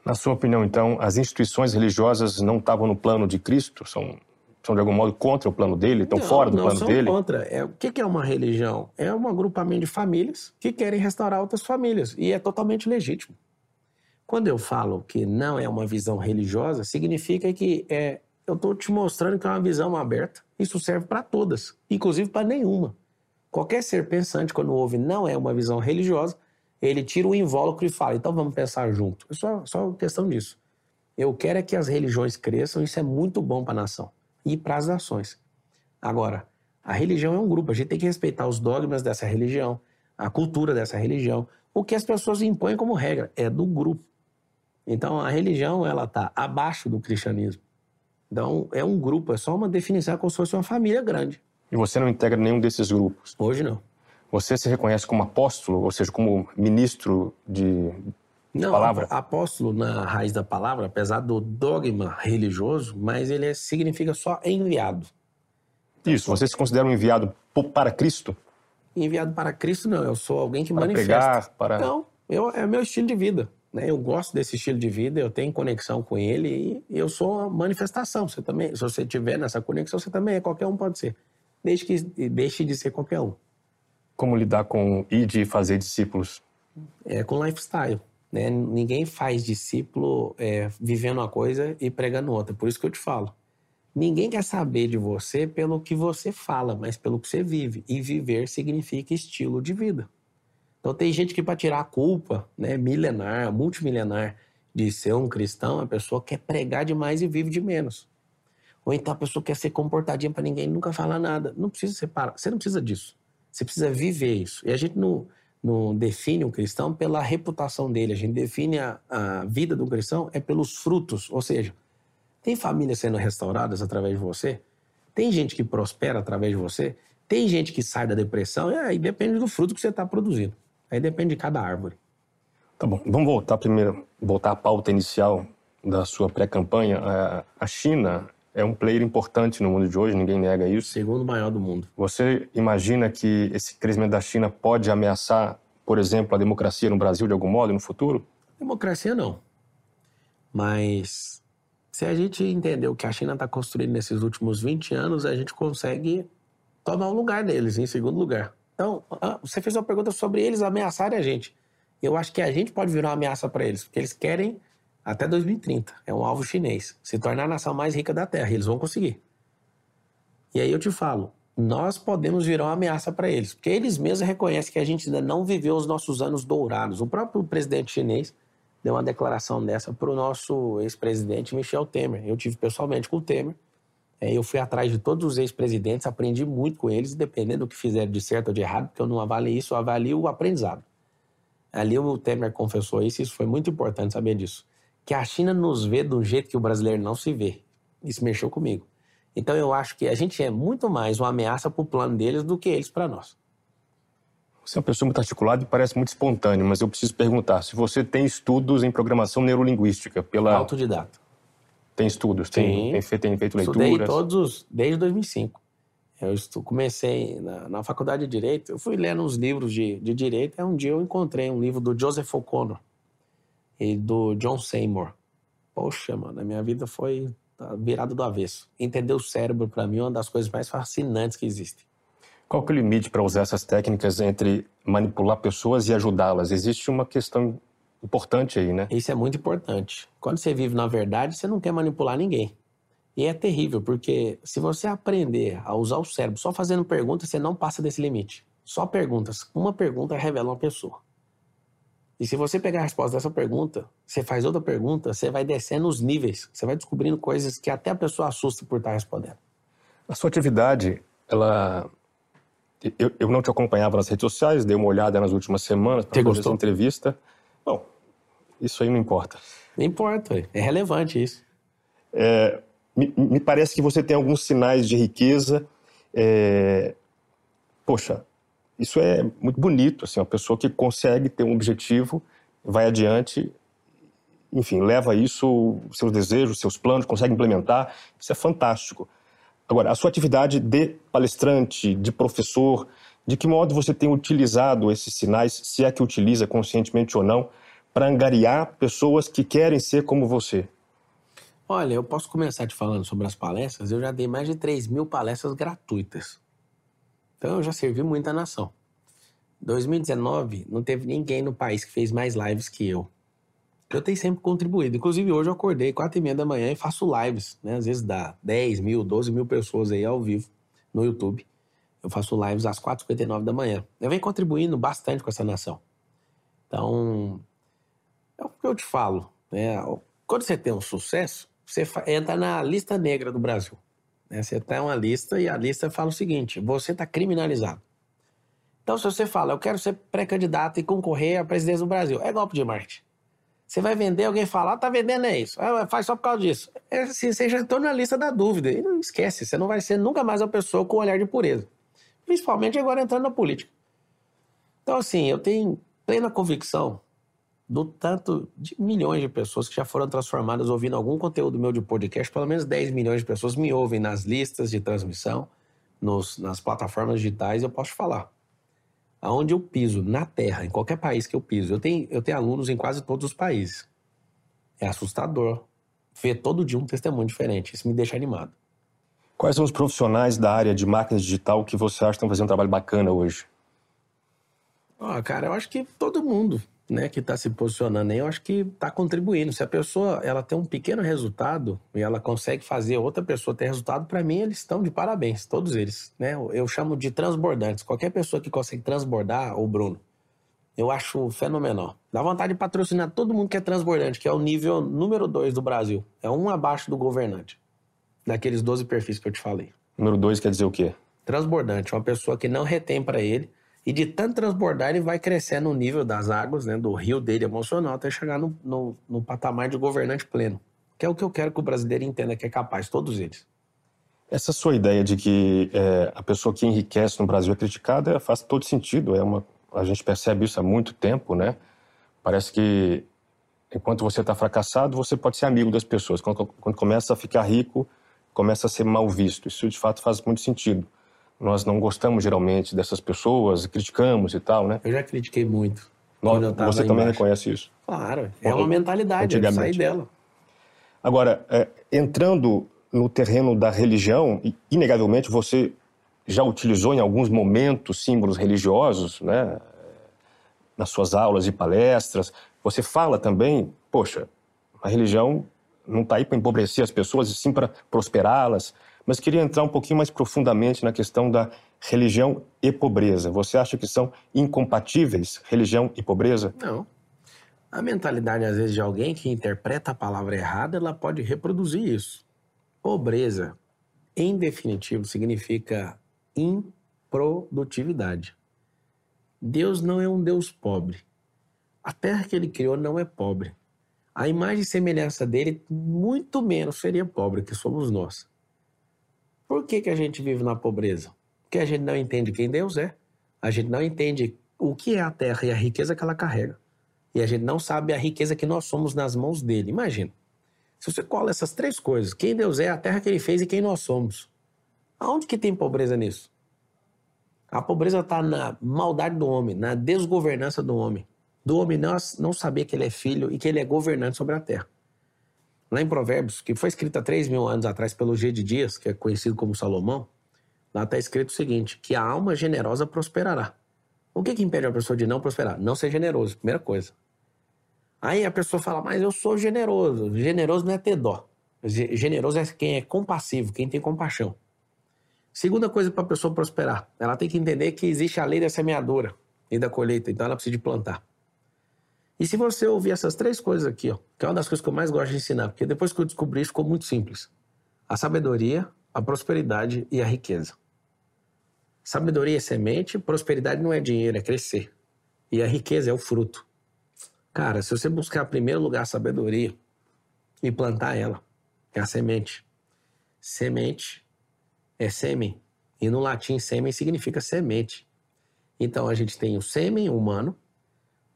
[0.04, 3.88] Na sua opinião, então, as instituições religiosas não estavam no plano de Cristo?
[3.88, 4.20] São,
[4.68, 6.04] são de algum modo contra o plano dele?
[6.04, 7.08] Estão não, fora do não, plano são dele?
[7.08, 7.44] contra.
[7.44, 8.90] É, o que é uma religião?
[8.98, 12.14] É um agrupamento de famílias que querem restaurar outras famílias.
[12.18, 13.36] E é totalmente legítimo.
[14.26, 18.92] Quando eu falo que não é uma visão religiosa, significa que é, eu estou te
[18.92, 20.42] mostrando que é uma visão aberta.
[20.60, 22.94] Isso serve para todas, inclusive para nenhuma.
[23.50, 26.36] Qualquer ser pensante, quando ouve não é uma visão religiosa,
[26.82, 29.26] ele tira o invólucro e fala, então vamos pensar junto.
[29.30, 30.60] É só, só questão disso.
[31.18, 34.12] Eu quero é que as religiões cresçam, isso é muito bom para a nação
[34.48, 35.40] e para as nações.
[36.02, 36.48] Agora,
[36.88, 39.78] A religião é um grupo, a gente tem que respeitar os dogmas dessa religião,
[40.18, 41.46] a cultura dessa religião.
[41.74, 44.02] O que as pessoas impõem como regra é do grupo.
[44.88, 47.62] Então, a religião, ela está abaixo do cristianismo.
[48.32, 51.42] Então, é um grupo, é só uma definição como se fosse uma família grande.
[51.70, 53.36] E você não integra nenhum desses grupos?
[53.38, 53.82] Hoje não.
[54.32, 57.92] Você se reconhece como apóstolo, ou seja, como ministro de
[58.58, 59.08] não, palavra?
[59.10, 65.08] apóstolo na raiz da palavra, apesar do dogma religioso, mas ele é, significa só enviado.
[66.02, 67.34] Então, Isso, você se considera um enviado
[67.74, 68.36] para Cristo?
[68.96, 70.04] Enviado para Cristo, não.
[70.04, 71.12] Eu sou alguém que para manifesta.
[71.12, 71.80] Pregar, para...
[71.80, 73.50] Não, eu, é meu estilo de vida.
[73.72, 73.90] Né?
[73.90, 77.50] Eu gosto desse estilo de vida, eu tenho conexão com ele e eu sou uma
[77.50, 78.28] manifestação.
[78.28, 80.42] Você também, se você tiver nessa conexão, você também é.
[80.42, 81.16] Qualquer um pode ser.
[81.64, 82.00] Desde que
[82.30, 83.34] deixe de ser qualquer um.
[84.16, 86.42] Como lidar com ir de fazer discípulos?
[87.06, 88.00] É com lifestyle.
[88.38, 88.52] Né?
[88.52, 92.54] Ninguém faz discípulo é, vivendo uma coisa e pregando outra.
[92.54, 93.34] Por isso que eu te falo.
[93.96, 97.84] Ninguém quer saber de você pelo que você fala, mas pelo que você vive.
[97.90, 100.08] E viver significa estilo de vida.
[100.80, 104.36] Então tem gente que para tirar a culpa, né, milenar, multimilenar,
[104.74, 108.08] de ser um cristão, a pessoa quer pregar demais e vive de menos.
[108.86, 111.56] Ou então a pessoa quer ser comportadinha para ninguém nunca falar nada.
[111.58, 112.38] Não precisa separar.
[112.38, 113.18] Você não precisa disso.
[113.52, 114.62] Você precisa viver isso.
[114.64, 115.28] E a gente não,
[115.64, 118.14] não define um cristão pela reputação dele.
[118.14, 121.30] A gente define a, a vida do cristão é pelos frutos.
[121.30, 121.74] Ou seja,
[122.42, 124.62] tem famílias sendo restauradas através de você?
[125.14, 126.96] Tem gente que prospera através de você?
[127.28, 128.72] Tem gente que sai da depressão?
[128.72, 130.56] E aí depende do fruto que você está produzindo.
[130.90, 131.98] Aí depende de cada árvore.
[132.78, 133.02] Tá bom.
[133.06, 135.46] Vamos voltar primeiro, voltar à pauta inicial
[135.84, 137.02] da sua pré-campanha.
[137.60, 140.92] A China é um player importante no mundo de hoje, ninguém nega isso.
[140.92, 141.88] Segundo maior do mundo.
[141.96, 147.28] Você imagina que esse crescimento da China pode ameaçar, por exemplo, a democracia no Brasil
[147.28, 148.26] de algum modo no futuro?
[148.58, 149.40] Democracia não.
[150.52, 151.44] Mas
[151.92, 155.36] se a gente entender o que a China está construindo nesses últimos 20 anos, a
[155.36, 156.26] gente consegue
[156.84, 158.56] tomar o lugar deles em segundo lugar.
[158.74, 161.56] Então, ah, você fez uma pergunta sobre eles ameaçarem a gente.
[162.02, 164.60] Eu acho que a gente pode virar uma ameaça para eles, porque eles querem
[165.08, 165.94] até 2030.
[166.06, 166.98] É um alvo chinês.
[167.02, 168.52] Se tornar a nação mais rica da Terra.
[168.52, 169.22] Eles vão conseguir.
[170.54, 174.28] E aí eu te falo, nós podemos virar uma ameaça para eles, porque eles mesmos
[174.28, 177.00] reconhecem que a gente ainda não viveu os nossos anos dourados.
[177.00, 178.34] O próprio presidente chinês
[178.84, 182.28] deu uma declaração dessa para o nosso ex-presidente Michel Temer.
[182.28, 183.56] Eu tive pessoalmente com o Temer.
[184.20, 187.78] É, eu fui atrás de todos os ex-presidentes, aprendi muito com eles, dependendo do que
[187.78, 190.84] fizeram de certo ou de errado, porque eu não avalio isso, eu avalio o aprendizado.
[191.72, 194.67] Ali o Temer confessou isso, isso foi muito importante saber disso
[195.08, 197.62] que a China nos vê de um jeito que o brasileiro não se vê.
[198.04, 198.86] Isso mexeu comigo.
[199.34, 202.44] Então eu acho que a gente é muito mais uma ameaça para o plano deles
[202.44, 203.38] do que eles para nós.
[204.66, 207.74] Você é uma pessoa muito articulada e parece muito espontâneo, mas eu preciso perguntar se
[207.74, 210.54] você tem estudos em programação neurolinguística pela...
[210.58, 211.18] Autodidata.
[211.96, 212.50] Tem estudos?
[212.50, 213.88] Tem, tem, feito, tem feito leituras?
[213.88, 214.68] Estudei todos os...
[214.70, 215.62] desde 2005.
[216.20, 216.62] Eu estu...
[216.62, 220.64] comecei na, na, faculdade de Direito, eu fui lendo uns livros de, de Direito, e
[220.64, 222.78] um dia eu encontrei um livro do Joseph O'Connor,
[223.80, 225.14] e do John Seymour.
[225.74, 227.34] Poxa, mano, a minha vida foi
[227.78, 228.70] virada do avesso.
[228.80, 231.88] Entender o cérebro, para mim, é uma das coisas mais fascinantes que existe.
[232.48, 236.52] Qual que é o limite para usar essas técnicas entre manipular pessoas e ajudá-las?
[236.52, 237.60] Existe uma questão
[238.02, 238.88] importante aí, né?
[238.90, 240.08] Isso é muito importante.
[240.20, 242.56] Quando você vive na verdade, você não quer manipular ninguém.
[243.18, 247.40] E é terrível, porque se você aprender a usar o cérebro só fazendo perguntas, você
[247.40, 248.46] não passa desse limite.
[248.64, 249.50] Só perguntas.
[249.54, 251.00] Uma pergunta revela uma pessoa.
[252.20, 255.88] E se você pegar a resposta dessa pergunta, você faz outra pergunta, você vai descendo
[255.88, 259.38] os níveis, você vai descobrindo coisas que até a pessoa assusta por estar respondendo.
[260.08, 261.90] A sua atividade, ela.
[262.98, 266.24] Eu, eu não te acompanhava nas redes sociais, dei uma olhada nas últimas semanas para
[266.24, 267.18] fazer essa entrevista.
[267.66, 267.86] Bom,
[268.62, 269.38] isso aí não importa.
[269.76, 271.44] Não importa, é relevante isso.
[272.14, 272.62] É,
[272.96, 275.68] me, me, parece que você tem alguns sinais de riqueza.
[276.14, 276.96] É,
[277.86, 278.26] poxa,
[278.80, 282.22] isso é muito bonito, assim, uma pessoa que consegue ter um objetivo,
[282.64, 283.52] vai adiante,
[284.52, 289.08] enfim, leva isso, seus desejos, seus planos, consegue implementar, isso é fantástico.
[289.68, 292.88] Agora, a sua atividade de palestrante, de professor,
[293.26, 297.50] de que modo você tem utilizado esses sinais, se é que utiliza conscientemente ou não,
[297.94, 300.68] para angariar pessoas que querem ser como você?
[301.68, 303.92] Olha, eu posso começar te falando sobre as palestras.
[303.92, 306.40] Eu já dei mais de 3 mil palestras gratuitas.
[307.38, 308.72] Então eu já servi muita nação.
[309.62, 313.10] 2019, não teve ninguém no país que fez mais lives que eu.
[313.90, 314.98] Eu tenho sempre contribuído.
[314.98, 317.76] Inclusive, hoje eu acordei quatro e meia da manhã e faço lives, né?
[317.76, 320.50] Às vezes dá 10 mil, 12 mil pessoas aí ao vivo
[320.94, 321.48] no YouTube.
[322.04, 323.86] Eu faço lives às 4h59 da manhã.
[324.00, 325.80] Eu venho contribuindo bastante com essa nação.
[326.68, 327.40] Então,
[328.38, 329.32] é o que eu te falo.
[329.52, 329.78] Né?
[330.26, 333.78] Quando você tem um sucesso, você entra na lista negra do Brasil.
[334.30, 334.44] Né?
[334.44, 337.82] Você tem uma lista e a lista fala o seguinte: você está criminalizado.
[338.84, 342.32] Então, se você fala, eu quero ser pré-candidato e concorrer à presidência do Brasil, é
[342.32, 343.02] golpe de marketing.
[343.68, 345.62] Você vai vender, alguém fala, ah, tá vendendo é isso.
[345.62, 346.72] Ah, faz só por causa disso.
[346.90, 348.72] É assim, você já entrou na lista da dúvida.
[348.72, 351.68] E não esquece, você não vai ser nunca mais uma pessoa com olhar de pureza.
[352.26, 353.70] Principalmente agora entrando na política.
[354.84, 357.02] Então, assim, eu tenho plena convicção
[357.70, 361.82] do tanto de milhões de pessoas que já foram transformadas ouvindo algum conteúdo meu de
[361.82, 362.32] podcast.
[362.32, 365.48] Pelo menos 10 milhões de pessoas me ouvem nas listas de transmissão,
[366.02, 367.64] nos, nas plataformas digitais.
[367.64, 368.32] Eu posso falar
[369.22, 372.38] aonde eu piso, na Terra, em qualquer país que eu piso, eu tenho, eu tenho
[372.38, 373.88] alunos em quase todos os países.
[374.80, 375.64] É assustador
[376.22, 377.74] ver todo dia um testemunho diferente.
[377.74, 378.52] Isso me deixa animado.
[379.36, 382.46] Quais são os profissionais da área de marketing digital que você acha que estão fazendo
[382.46, 383.46] um trabalho bacana hoje?
[385.00, 388.42] Ah, cara, eu acho que todo mundo né, que está se posicionando aí, eu acho
[388.42, 389.52] que está contribuindo.
[389.52, 393.66] Se a pessoa ela tem um pequeno resultado e ela consegue fazer outra pessoa ter
[393.66, 396.14] resultado, para mim eles estão de parabéns, todos eles.
[396.18, 396.34] Né?
[396.54, 397.84] Eu chamo de transbordantes.
[397.84, 400.00] Qualquer pessoa que consegue transbordar, o Bruno,
[400.78, 401.98] eu acho fenomenal.
[402.12, 405.54] Dá vontade de patrocinar todo mundo que é transbordante, que é o nível número dois
[405.54, 406.06] do Brasil.
[406.22, 407.60] É um abaixo do governante,
[408.26, 409.74] daqueles 12 perfis que eu te falei.
[409.98, 410.94] Número dois quer dizer o quê?
[411.26, 413.50] Transbordante, uma pessoa que não retém para ele
[413.88, 417.46] e de tanto transbordar, ele vai crescendo o nível das águas, né, do rio dele
[417.46, 420.60] emocional, até chegar no, no, no patamar de governante pleno.
[420.98, 423.48] Que é o que eu quero que o brasileiro entenda que é capaz, todos eles.
[424.30, 428.42] Essa sua ideia de que é, a pessoa que enriquece no Brasil é criticada faz
[428.42, 429.16] todo sentido.
[429.16, 431.56] É uma, a gente percebe isso há muito tempo, né?
[432.22, 433.06] Parece que
[433.74, 436.20] enquanto você está fracassado, você pode ser amigo das pessoas.
[436.20, 437.88] Quando, quando começa a ficar rico,
[438.34, 439.48] começa a ser mal visto.
[439.48, 440.86] Isso de fato faz muito sentido
[441.40, 444.82] nós não gostamos geralmente dessas pessoas, criticamos e tal, né?
[444.84, 445.92] Eu já critiquei muito.
[446.22, 447.12] Nós, você também embaixo.
[447.12, 447.72] reconhece isso?
[447.86, 450.08] Claro, é uma mentalidade, é sair dela.
[451.04, 455.72] Agora, é, entrando no terreno da religião, inegavelmente você
[456.26, 459.60] já utilizou em alguns momentos símbolos religiosos, né?
[460.76, 462.34] Nas suas aulas e palestras.
[462.64, 464.28] Você fala também, poxa,
[464.82, 465.46] a religião
[465.88, 468.74] não está aí para empobrecer as pessoas, e sim para prosperá-las
[469.08, 471.50] mas queria entrar um pouquinho mais profundamente na questão da
[471.80, 473.32] religião e pobreza.
[473.32, 476.54] Você acha que são incompatíveis religião e pobreza?
[476.62, 476.86] Não.
[477.72, 482.26] A mentalidade, às vezes, de alguém que interpreta a palavra errada, ela pode reproduzir isso.
[482.82, 483.58] Pobreza,
[484.14, 485.98] em definitivo, significa
[486.36, 488.36] improdutividade.
[489.42, 490.98] Deus não é um Deus pobre.
[491.82, 493.56] A terra que ele criou não é pobre.
[494.14, 498.28] A imagem e semelhança dele, muito menos seria pobre que somos nós.
[499.48, 501.12] Por que, que a gente vive na pobreza?
[501.44, 502.96] Porque a gente não entende quem Deus é,
[503.42, 506.60] a gente não entende o que é a terra e a riqueza que ela carrega.
[507.14, 509.70] E a gente não sabe a riqueza que nós somos nas mãos dele.
[509.70, 510.12] Imagina.
[510.80, 513.46] Se você cola essas três coisas, quem Deus é, a terra que ele fez e
[513.46, 514.30] quem nós somos.
[515.00, 516.32] Aonde que tem pobreza nisso?
[517.50, 521.08] A pobreza está na maldade do homem, na desgovernança do homem.
[521.46, 524.36] Do homem não, não saber que ele é filho e que ele é governante sobre
[524.36, 524.68] a terra.
[525.70, 528.78] Lá em Provérbios, que foi escrita há 3 mil anos atrás pelo G de Dias,
[528.78, 530.08] que é conhecido como Salomão,
[530.74, 533.56] lá está escrito o seguinte: que a alma generosa prosperará.
[534.14, 535.60] O que, que impede a pessoa de não prosperar?
[535.60, 536.94] Não ser generoso, primeira coisa.
[538.02, 540.16] Aí a pessoa fala, mas eu sou generoso.
[540.16, 541.30] Generoso não é ter dó.
[541.64, 544.36] Generoso é quem é compassivo, quem tem compaixão.
[545.34, 548.50] Segunda coisa para a pessoa prosperar, ela tem que entender que existe a lei da
[548.50, 549.14] semeadura
[549.52, 551.07] e da colheita, então ela precisa plantar.
[552.20, 554.70] E se você ouvir essas três coisas aqui, ó, que é uma das coisas que
[554.70, 557.30] eu mais gosto de ensinar, porque depois que eu descobri isso ficou muito simples.
[557.88, 560.54] A sabedoria, a prosperidade e a riqueza.
[561.84, 564.74] Sabedoria é semente, prosperidade não é dinheiro, é crescer.
[565.32, 566.46] E a riqueza é o fruto.
[567.34, 569.56] Cara, se você buscar em primeiro lugar a sabedoria
[570.42, 571.24] e plantar ela,
[571.74, 572.46] é a semente.
[573.22, 574.06] Semente
[574.80, 575.42] é sêmen.
[575.80, 577.88] E no latim, sêmen significa semente.
[578.60, 580.38] Então a gente tem o sêmen humano,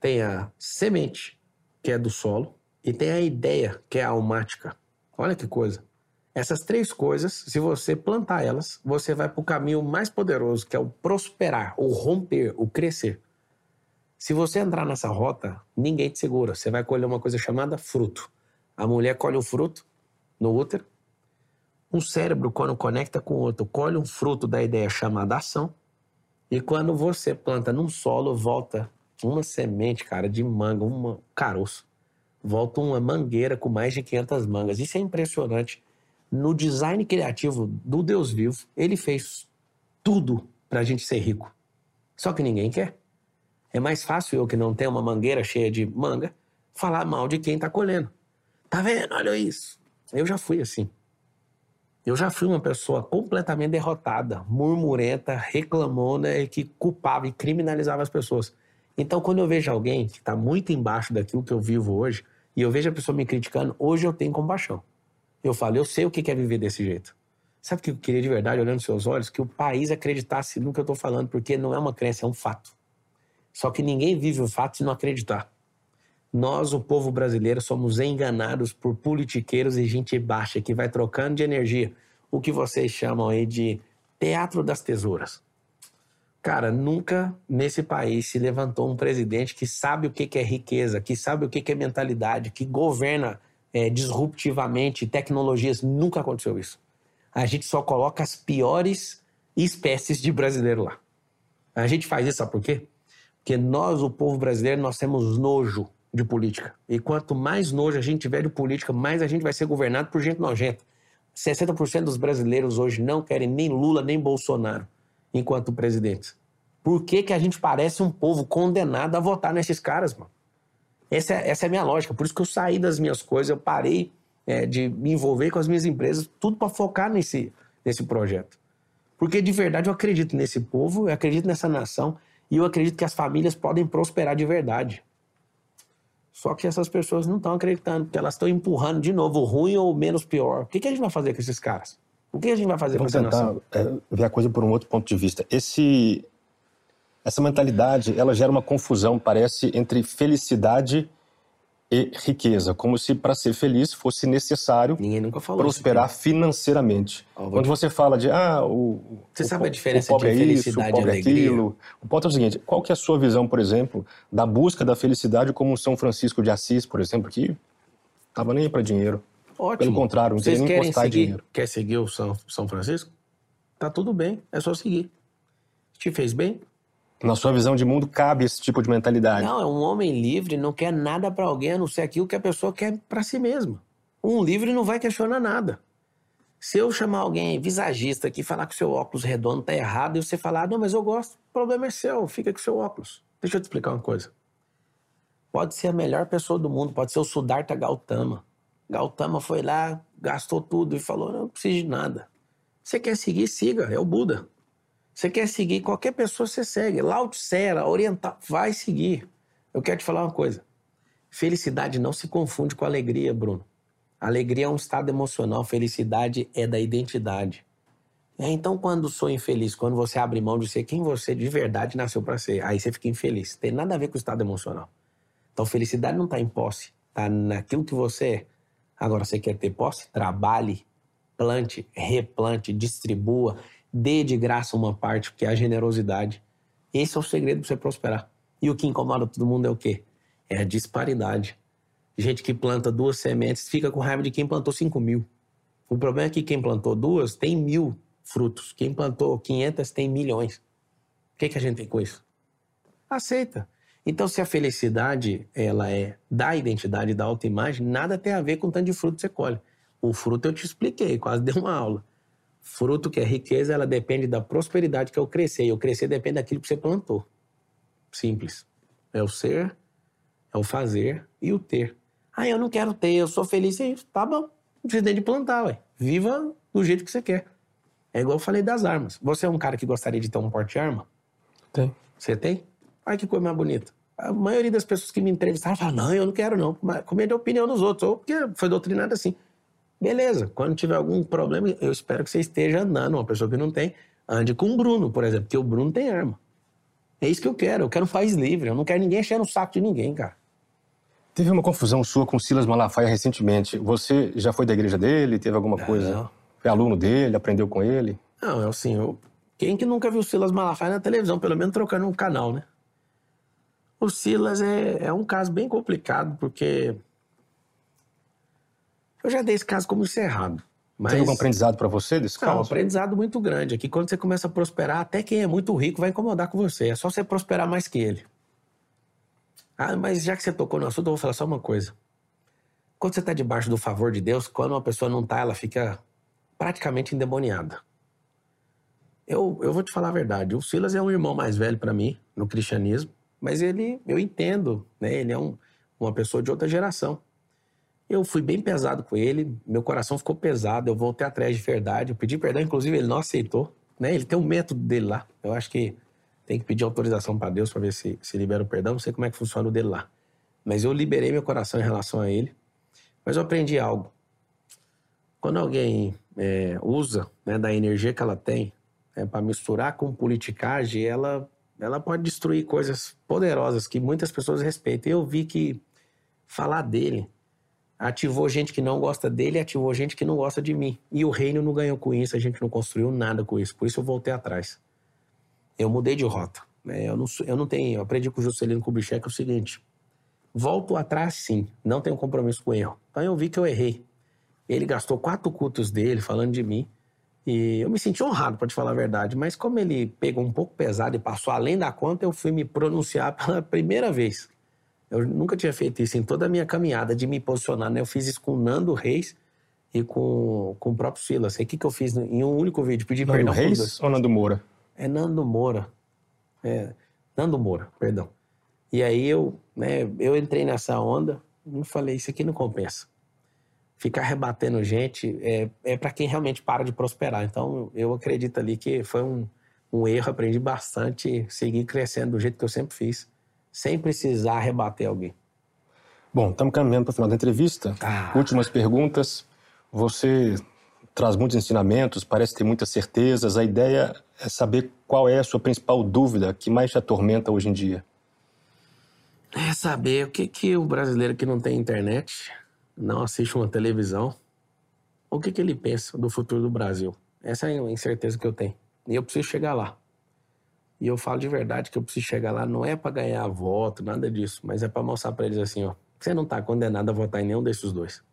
[0.01, 1.39] tem a semente,
[1.81, 4.75] que é do solo, e tem a ideia, que é a almática.
[5.15, 5.83] Olha que coisa.
[6.33, 10.75] Essas três coisas, se você plantar elas, você vai para o caminho mais poderoso, que
[10.75, 13.21] é o prosperar, o romper, o crescer.
[14.17, 16.55] Se você entrar nessa rota, ninguém te segura.
[16.55, 18.31] Você vai colher uma coisa chamada fruto.
[18.75, 19.85] A mulher colhe o fruto
[20.39, 20.85] no útero.
[21.93, 25.75] Um cérebro, quando conecta com o outro, colhe um fruto da ideia chamada ação.
[26.49, 28.89] E quando você planta num solo, volta
[29.23, 31.85] uma semente, cara, de manga, um caroço,
[32.43, 34.79] volta uma mangueira com mais de 500 mangas.
[34.79, 35.83] Isso é impressionante.
[36.31, 39.47] No design criativo do Deus vivo, ele fez
[40.03, 41.53] tudo para a gente ser rico.
[42.15, 42.95] Só que ninguém quer.
[43.73, 46.33] É mais fácil eu que não tenho uma mangueira cheia de manga
[46.73, 48.09] falar mal de quem está colhendo.
[48.69, 49.13] Tá vendo?
[49.13, 49.79] Olha isso.
[50.13, 50.89] Eu já fui assim.
[52.05, 58.09] Eu já fui uma pessoa completamente derrotada, murmurenta, reclamona e que culpava e criminalizava as
[58.09, 58.55] pessoas.
[58.97, 62.23] Então, quando eu vejo alguém que está muito embaixo daquilo que eu vivo hoje,
[62.55, 64.83] e eu vejo a pessoa me criticando, hoje eu tenho compaixão.
[65.43, 67.15] Eu falo, eu sei o que é viver desse jeito.
[67.61, 69.29] Sabe o que eu queria de verdade, olhando nos seus olhos?
[69.29, 72.29] Que o país acreditasse no que eu estou falando, porque não é uma crença, é
[72.29, 72.71] um fato.
[73.53, 75.51] Só que ninguém vive o fato se não acreditar.
[76.33, 81.43] Nós, o povo brasileiro, somos enganados por politiqueiros e gente baixa que vai trocando de
[81.43, 81.93] energia.
[82.31, 83.79] O que vocês chamam aí de
[84.19, 85.43] teatro das tesouras.
[86.41, 91.15] Cara, nunca nesse país se levantou um presidente que sabe o que é riqueza, que
[91.15, 93.39] sabe o que é mentalidade, que governa
[93.71, 95.83] é, disruptivamente tecnologias.
[95.83, 96.79] Nunca aconteceu isso.
[97.31, 99.21] A gente só coloca as piores
[99.55, 100.97] espécies de brasileiro lá.
[101.75, 102.87] A gente faz isso, sabe por quê?
[103.37, 106.73] Porque nós, o povo brasileiro, nós temos nojo de política.
[106.89, 110.09] E quanto mais nojo a gente tiver de política, mais a gente vai ser governado
[110.09, 110.83] por gente nojenta.
[111.35, 114.87] 60% dos brasileiros hoje não querem nem Lula nem Bolsonaro
[115.33, 116.35] enquanto presidentes.
[116.83, 120.31] Por que, que a gente parece um povo condenado a votar nesses caras, mano?
[121.09, 122.13] Essa é, essa é a minha lógica.
[122.13, 124.11] Por isso que eu saí das minhas coisas, eu parei
[124.47, 127.53] é, de me envolver com as minhas empresas, tudo para focar nesse,
[127.85, 128.57] nesse projeto.
[129.17, 132.17] Porque de verdade eu acredito nesse povo, eu acredito nessa nação
[132.49, 135.03] e eu acredito que as famílias podem prosperar de verdade.
[136.31, 139.93] Só que essas pessoas não estão acreditando, porque elas estão empurrando de novo, ruim ou
[139.93, 140.63] menos pior.
[140.63, 141.99] O que, que, a gente vai fazer com esses caras?
[142.31, 143.55] O que a gente vai fazer Vamos com essa tentar?
[143.71, 145.45] É, ver a coisa por um outro ponto de vista.
[145.49, 146.23] Esse,
[147.25, 151.09] essa mentalidade, ela gera uma confusão, parece, entre felicidade
[151.93, 154.97] e riqueza, como se para ser feliz fosse necessário
[155.57, 157.27] prosperar isso, financeiramente.
[157.35, 160.79] Quando você fala de ah, o, você o, sabe a diferença de é felicidade isso,
[160.79, 161.75] o pobre e é aquilo.
[162.01, 164.85] O ponto é o seguinte: qual que é a sua visão, por exemplo, da busca
[164.85, 167.57] da felicidade como São Francisco de Assis, por exemplo, que
[168.29, 169.21] estava nem para dinheiro.
[169.61, 169.91] Ótimo.
[169.91, 171.43] Pelo contrário, não Vocês querem postar seguir, dinheiro.
[171.53, 173.11] Quer seguir o São, São Francisco?
[173.77, 175.11] Tá tudo bem, é só seguir.
[175.99, 176.61] Te fez bem?
[177.23, 179.45] Na sua visão de mundo, cabe esse tipo de mentalidade?
[179.45, 182.35] Não, é um homem livre, não quer nada para alguém a não ser aquilo que
[182.35, 183.79] a pessoa quer para si mesma.
[184.23, 185.79] Um livre não vai questionar nada.
[186.59, 190.17] Se eu chamar alguém visagista aqui e falar que o seu óculos redondo tá errado
[190.17, 192.77] e você falar, não, mas eu gosto, o problema é seu, fica com o seu
[192.77, 193.23] óculos.
[193.39, 194.31] Deixa eu te explicar uma coisa.
[195.51, 198.43] Pode ser a melhor pessoa do mundo, pode ser o Siddhartha Gautama.
[198.91, 202.29] Gautama foi lá, gastou tudo e falou, não preciso de nada.
[202.83, 204.49] Você quer seguir, siga, é o Buda.
[205.13, 207.01] Você quer seguir qualquer pessoa, você segue.
[207.01, 209.29] Lao Tse era oriental, vai seguir.
[209.73, 210.65] Eu quero te falar uma coisa.
[211.29, 213.63] Felicidade não se confunde com alegria, Bruno.
[214.19, 217.65] Alegria é um estado emocional, felicidade é da identidade.
[218.37, 221.95] É, então, quando sou infeliz, quando você abre mão de ser quem você de verdade
[221.95, 223.55] nasceu para ser, aí você fica infeliz.
[223.55, 224.89] Tem nada a ver com o estado emocional.
[225.53, 228.50] Então, felicidade não está em posse, está naquilo que você é.
[229.01, 230.07] Agora, você quer ter posse?
[230.11, 230.85] Trabalhe,
[231.35, 233.57] plante, replante, distribua
[233.91, 236.39] dê de graça uma parte, porque é a generosidade.
[236.93, 238.31] Esse é o segredo para você prosperar.
[238.61, 240.03] E o que incomoda todo mundo é o quê?
[240.47, 241.57] É a disparidade.
[242.15, 245.25] Gente que planta duas sementes fica com raiva de quem plantou 5 mil.
[245.89, 248.71] O problema é que quem plantou duas tem mil frutos.
[248.71, 250.57] Quem plantou 500 tem milhões.
[251.33, 252.23] O que, que a gente tem com isso?
[253.09, 253.67] Aceita.
[254.05, 258.67] Então, se a felicidade ela é da identidade, da autoimagem, nada tem a ver com
[258.67, 259.59] o tanto de fruto que você colhe.
[260.01, 262.03] O fruto eu te expliquei, quase dei uma aula.
[262.59, 265.65] Fruto que é riqueza, ela depende da prosperidade que o crescer.
[265.65, 267.25] E o crescer depende daquilo que você plantou.
[268.11, 268.65] Simples.
[269.13, 269.75] É o ser,
[270.53, 271.95] é o fazer e o ter.
[272.35, 273.79] Ah, eu não quero ter, eu sou feliz.
[273.79, 274.49] E, tá bom, não
[274.83, 275.79] precisa nem de plantar, ué.
[275.97, 277.45] Viva do jeito que você quer.
[278.13, 279.19] É igual eu falei das armas.
[279.21, 281.07] Você é um cara que gostaria de ter um porte-arma?
[281.71, 281.95] Tem.
[282.17, 282.63] Você tem?
[283.05, 283.91] Ai, que coisa mais bonita.
[284.21, 286.77] A maioria das pessoas que me entrevistaram falam, não, eu não quero não.
[286.81, 288.07] Mas com medo da opinião dos outros.
[288.07, 289.35] Ou porque foi doutrinado assim.
[289.99, 293.15] Beleza, quando tiver algum problema, eu espero que você esteja andando.
[293.15, 293.93] Uma pessoa que não tem,
[294.27, 296.39] ande com o Bruno, por exemplo, porque o Bruno tem arma.
[297.19, 297.83] É isso que eu quero.
[297.83, 298.69] Eu quero um país livre.
[298.69, 300.35] Eu não quero ninguém enchendo o saco de ninguém, cara.
[301.33, 303.77] Teve uma confusão sua com Silas Malafaia recentemente.
[303.77, 305.39] Você já foi da igreja dele?
[305.39, 306.13] Teve alguma coisa?
[306.13, 306.29] Não.
[306.59, 307.35] Foi aluno dele?
[307.35, 308.19] Aprendeu com ele?
[308.41, 309.17] Não, é assim, eu...
[309.57, 312.63] quem que nunca viu Silas Malafaia na televisão, pelo menos trocando um canal, né?
[314.01, 316.95] O Silas é, é um caso bem complicado, porque
[319.23, 320.63] eu já dei esse caso como encerrado.
[320.97, 321.13] Mas...
[321.13, 322.67] Teve algum aprendizado para você desse Não, um caso?
[322.67, 323.75] aprendizado muito grande.
[323.75, 326.57] É que quando você começa a prosperar, até quem é muito rico vai incomodar com
[326.57, 326.89] você.
[326.89, 328.25] É só você prosperar mais que ele.
[329.77, 331.93] Ah, mas já que você tocou no assunto, eu vou falar só uma coisa.
[332.97, 335.99] Quando você está debaixo do favor de Deus, quando uma pessoa não está, ela fica
[336.57, 337.79] praticamente endemoniada.
[339.27, 340.55] Eu, eu vou te falar a verdade.
[340.55, 343.11] O Silas é um irmão mais velho para mim no cristianismo,
[343.41, 345.13] mas ele, eu entendo, né?
[345.15, 345.57] Ele é um,
[345.99, 347.19] uma pessoa de outra geração.
[348.07, 352.11] Eu fui bem pesado com ele, meu coração ficou pesado, eu voltei atrás de verdade.
[352.11, 353.75] Eu pedi perdão, inclusive ele não aceitou.
[353.99, 354.13] Né?
[354.13, 355.27] Ele tem um método dele lá.
[355.41, 355.97] Eu acho que
[356.45, 358.93] tem que pedir autorização para Deus para ver se, se libera o perdão.
[358.93, 360.09] Não sei como é que funciona o dele lá.
[360.63, 362.53] Mas eu liberei meu coração em relação a ele.
[363.25, 364.11] Mas eu aprendi algo.
[365.39, 368.73] Quando alguém é, usa né, da energia que ela tem
[369.15, 371.49] é, para misturar com politicagem, ela,
[371.81, 375.11] ela pode destruir coisas poderosas que muitas pessoas respeitam.
[375.11, 375.81] Eu vi que
[376.45, 377.27] falar dele
[377.97, 380.99] ativou gente que não gosta dele ativou gente que não gosta de mim.
[381.11, 383.75] E o reino não ganhou com isso, a gente não construiu nada com isso.
[383.75, 384.79] Por isso eu voltei atrás.
[385.77, 386.61] Eu mudei de rota.
[386.85, 387.09] Né?
[387.09, 387.97] Eu, não, eu não tenho.
[387.97, 389.83] Eu aprendi com o Juscelino Kubitschek o seguinte:
[390.53, 392.99] volto atrás sim, não tenho compromisso com erro.
[393.09, 394.05] Então eu vi que eu errei.
[394.69, 396.87] Ele gastou quatro cultos dele falando de mim.
[397.45, 399.35] E eu me senti honrado, para te falar a verdade.
[399.35, 402.63] Mas como ele pegou um pouco pesado e passou além da conta, eu fui me
[402.63, 404.47] pronunciar pela primeira vez.
[405.09, 407.89] Eu nunca tinha feito isso em toda a minha caminhada de me posicionar.
[407.89, 407.99] Né?
[407.99, 409.35] Eu fiz isso com o Nando Reis
[409.93, 411.55] e com, com o próprio Silas.
[411.55, 413.05] O que, que eu fiz em um único vídeo?
[413.05, 413.53] Pedi Nando perdão.
[413.53, 414.63] Reis ou Nando Moura?
[414.95, 415.91] É Nando Moura.
[416.63, 416.93] É,
[417.35, 418.29] Nando Moura, perdão.
[418.93, 423.07] E aí eu, né, eu entrei nessa onda e falei, isso aqui não compensa.
[424.01, 427.43] Ficar rebatendo gente é, é para quem realmente para de prosperar.
[427.43, 429.47] Então eu acredito ali que foi um,
[429.93, 433.29] um erro, aprendi bastante, seguir crescendo do jeito que eu sempre fiz,
[433.71, 435.35] sem precisar rebater alguém.
[436.33, 437.93] Bom, estamos caminhando para o final da entrevista.
[438.01, 438.31] Ah.
[438.35, 439.45] Últimas perguntas.
[439.91, 440.55] Você
[441.13, 443.55] traz muitos ensinamentos, parece ter muitas certezas.
[443.55, 447.69] A ideia é saber qual é a sua principal dúvida que mais te atormenta hoje
[447.69, 448.03] em dia.
[449.51, 452.51] É saber o que, que o brasileiro que não tem internet,
[452.95, 454.35] não assiste uma televisão,
[455.29, 457.15] o que, que ele pensa do futuro do Brasil.
[457.41, 458.75] Essa é a incerteza que eu tenho.
[459.07, 459.97] E eu preciso chegar lá.
[460.99, 464.03] E eu falo de verdade que eu preciso chegar lá não é para ganhar voto,
[464.03, 467.13] nada disso, mas é para mostrar para eles assim, ó, você não tá condenado a
[467.13, 468.23] votar em nenhum desses dois.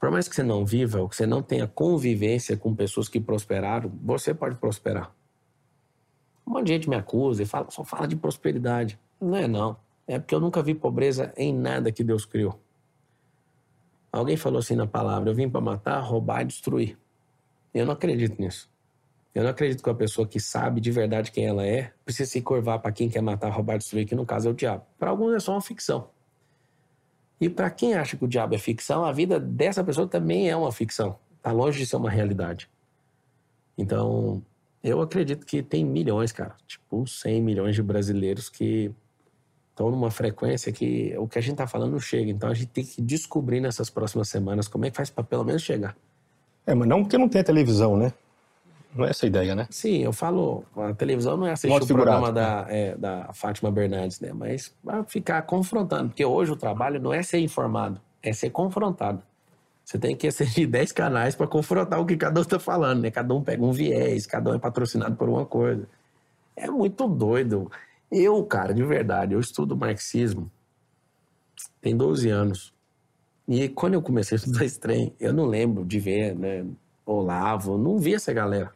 [0.00, 3.20] Por mais que você não viva ou que você não tenha convivência com pessoas que
[3.20, 5.14] prosperaram, você pode prosperar.
[6.44, 8.98] Um monte de gente me acusa e fala, só fala de prosperidade.
[9.20, 9.76] Não é não.
[10.08, 12.58] É porque eu nunca vi pobreza em nada que Deus criou.
[14.12, 16.98] Alguém falou assim na palavra: eu vim para matar, roubar e destruir.
[17.72, 18.68] Eu não acredito nisso.
[19.32, 22.42] Eu não acredito que a pessoa que sabe de verdade quem ela é precisa se
[22.42, 24.84] curvar para quem quer matar, roubar destruir, que no caso é o diabo.
[24.98, 26.10] Para alguns é só uma ficção.
[27.40, 30.56] E para quem acha que o diabo é ficção, a vida dessa pessoa também é
[30.56, 31.16] uma ficção.
[31.36, 32.68] Está longe de ser uma realidade.
[33.78, 34.42] Então,
[34.82, 36.54] eu acredito que tem milhões, cara.
[36.66, 38.92] Tipo, 100 milhões de brasileiros que
[39.80, 42.30] estão numa frequência que o que a gente está falando não chega.
[42.30, 45.42] Então, a gente tem que descobrir nessas próximas semanas como é que faz para pelo
[45.42, 45.96] menos chegar.
[46.66, 48.12] É, mas não porque não tem televisão, né?
[48.94, 49.66] Não é essa a ideia, né?
[49.70, 53.70] Sim, eu falo, a televisão não é assistir Modo o programa da, é, da Fátima
[53.70, 54.32] Bernardes, né?
[54.34, 59.22] Mas para ficar confrontando, porque hoje o trabalho não é ser informado, é ser confrontado.
[59.84, 63.10] Você tem que assistir 10 canais para confrontar o que cada um está falando, né?
[63.10, 65.88] Cada um pega um viés, cada um é patrocinado por uma coisa.
[66.56, 67.70] É muito doido.
[68.10, 70.50] Eu, cara, de verdade, eu estudo marxismo
[71.80, 72.72] tem 12 anos.
[73.48, 76.64] E quando eu comecei a estudar esse trem, eu não lembro de ver, né?
[77.04, 78.72] Olavo, não vi essa galera.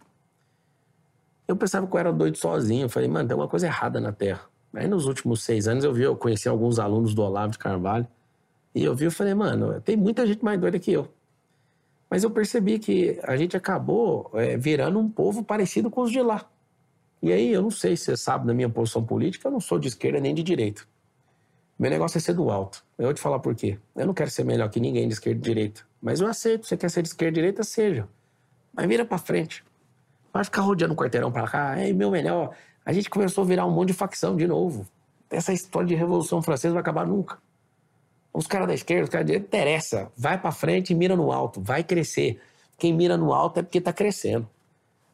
[1.47, 2.87] Eu pensava que eu era doido sozinho.
[2.87, 4.43] Eu falei, mano, tem uma coisa errada na Terra.
[4.73, 8.09] Aí nos últimos seis anos eu vi, eu conheci alguns alunos do Olavo de Carvalho.
[8.75, 11.09] E eu vi, eu falei, mano, tem muita gente mais doida que eu.
[12.11, 16.21] Mas eu percebi que a gente acabou é, virando um povo parecido com os de
[16.21, 16.45] lá.
[17.25, 19.79] E aí, eu não sei se você sabe da minha posição política, eu não sou
[19.79, 20.83] de esquerda nem de direita.
[21.79, 22.85] Meu negócio é ser do alto.
[22.99, 23.79] Eu vou te falar por quê.
[23.97, 25.87] Eu não quero ser melhor que ninguém de esquerda e direita.
[26.03, 26.67] Mas eu aceito.
[26.67, 27.65] Você quer ser de esquerda e direita?
[27.65, 28.07] Seja.
[28.75, 29.65] Mas vira pra frente.
[30.35, 31.83] Vai ficar rodeando o quarteirão pra cá.
[31.83, 32.55] Ei, meu melhor.
[32.85, 34.87] A gente começou a virar um monte de facção de novo.
[35.31, 37.39] Essa história de Revolução Francesa vai acabar nunca.
[38.35, 40.13] Os caras da esquerda, os caras da direita, interessa.
[40.15, 41.59] Vai pra frente e mira no alto.
[41.59, 42.39] Vai crescer.
[42.77, 44.47] Quem mira no alto é porque tá crescendo.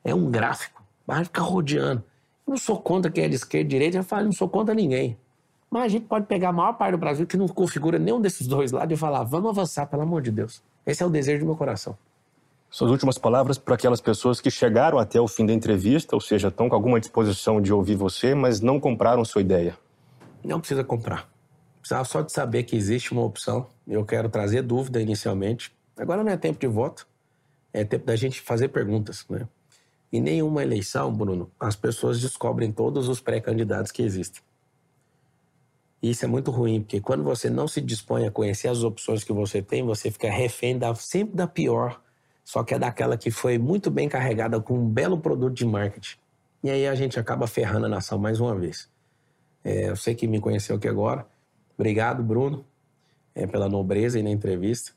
[0.02, 0.79] É um gráfico.
[1.10, 2.04] Vai ficar rodeando.
[2.46, 3.96] Eu não sou contra quem é de esquerda e direita.
[3.98, 5.18] Eu falo, não sou contra ninguém.
[5.68, 8.46] Mas a gente pode pegar a maior parte do Brasil que não configura nenhum desses
[8.46, 10.62] dois lados e falar, vamos avançar, pelo amor de Deus.
[10.86, 11.98] Esse é o desejo do meu coração.
[12.70, 16.46] Suas últimas palavras para aquelas pessoas que chegaram até o fim da entrevista, ou seja,
[16.46, 19.76] estão com alguma disposição de ouvir você, mas não compraram sua ideia.
[20.44, 21.28] Não precisa comprar.
[21.80, 23.66] Precisava só de saber que existe uma opção.
[23.84, 25.72] Eu quero trazer dúvida inicialmente.
[25.96, 27.04] Agora não é tempo de voto,
[27.72, 29.48] é tempo da gente fazer perguntas, né?
[30.12, 34.42] Em nenhuma eleição, Bruno, as pessoas descobrem todos os pré-candidatos que existem.
[36.02, 39.22] E isso é muito ruim, porque quando você não se dispõe a conhecer as opções
[39.22, 42.00] que você tem, você fica refém da, sempre da pior
[42.50, 46.16] só que é daquela que foi muito bem carregada com um belo produto de marketing.
[46.64, 48.90] E aí a gente acaba ferrando a nação mais uma vez.
[49.62, 51.24] É, eu sei que me conheceu aqui agora.
[51.78, 52.64] Obrigado, Bruno.
[53.36, 54.90] é, pela nobreza e na entrevista.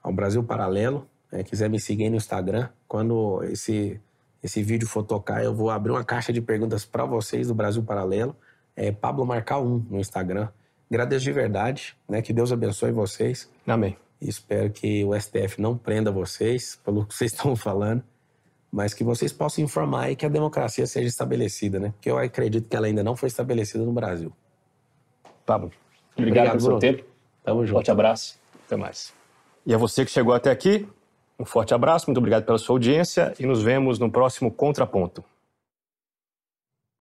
[0.00, 1.04] Ao Brasil Paralelo.
[1.32, 2.68] É, quiser me seguir no Instagram.
[2.86, 4.00] Quando esse,
[4.42, 7.82] esse vídeo for tocar, eu vou abrir uma caixa de perguntas para vocês do Brasil
[7.82, 8.34] Paralelo.
[8.74, 10.48] É Pablo Marcar 1 no Instagram.
[10.90, 12.22] Agradeço de verdade, né?
[12.22, 13.50] Que Deus abençoe vocês.
[13.66, 13.96] Amém.
[14.20, 18.02] E espero que o STF não prenda vocês pelo que vocês estão falando,
[18.72, 21.90] mas que vocês possam informar e que a democracia seja estabelecida, né?
[21.90, 24.32] Porque eu acredito que ela ainda não foi estabelecida no Brasil.
[25.44, 25.70] Pablo,
[26.16, 27.04] obrigado, obrigado pelo seu tempo.
[27.44, 27.76] Tamo junto.
[27.76, 28.38] Forte abraço.
[28.66, 29.12] Até mais.
[29.66, 30.88] E a você que chegou até aqui,
[31.40, 35.24] um forte abraço, muito obrigado pela sua audiência e nos vemos no próximo Contraponto.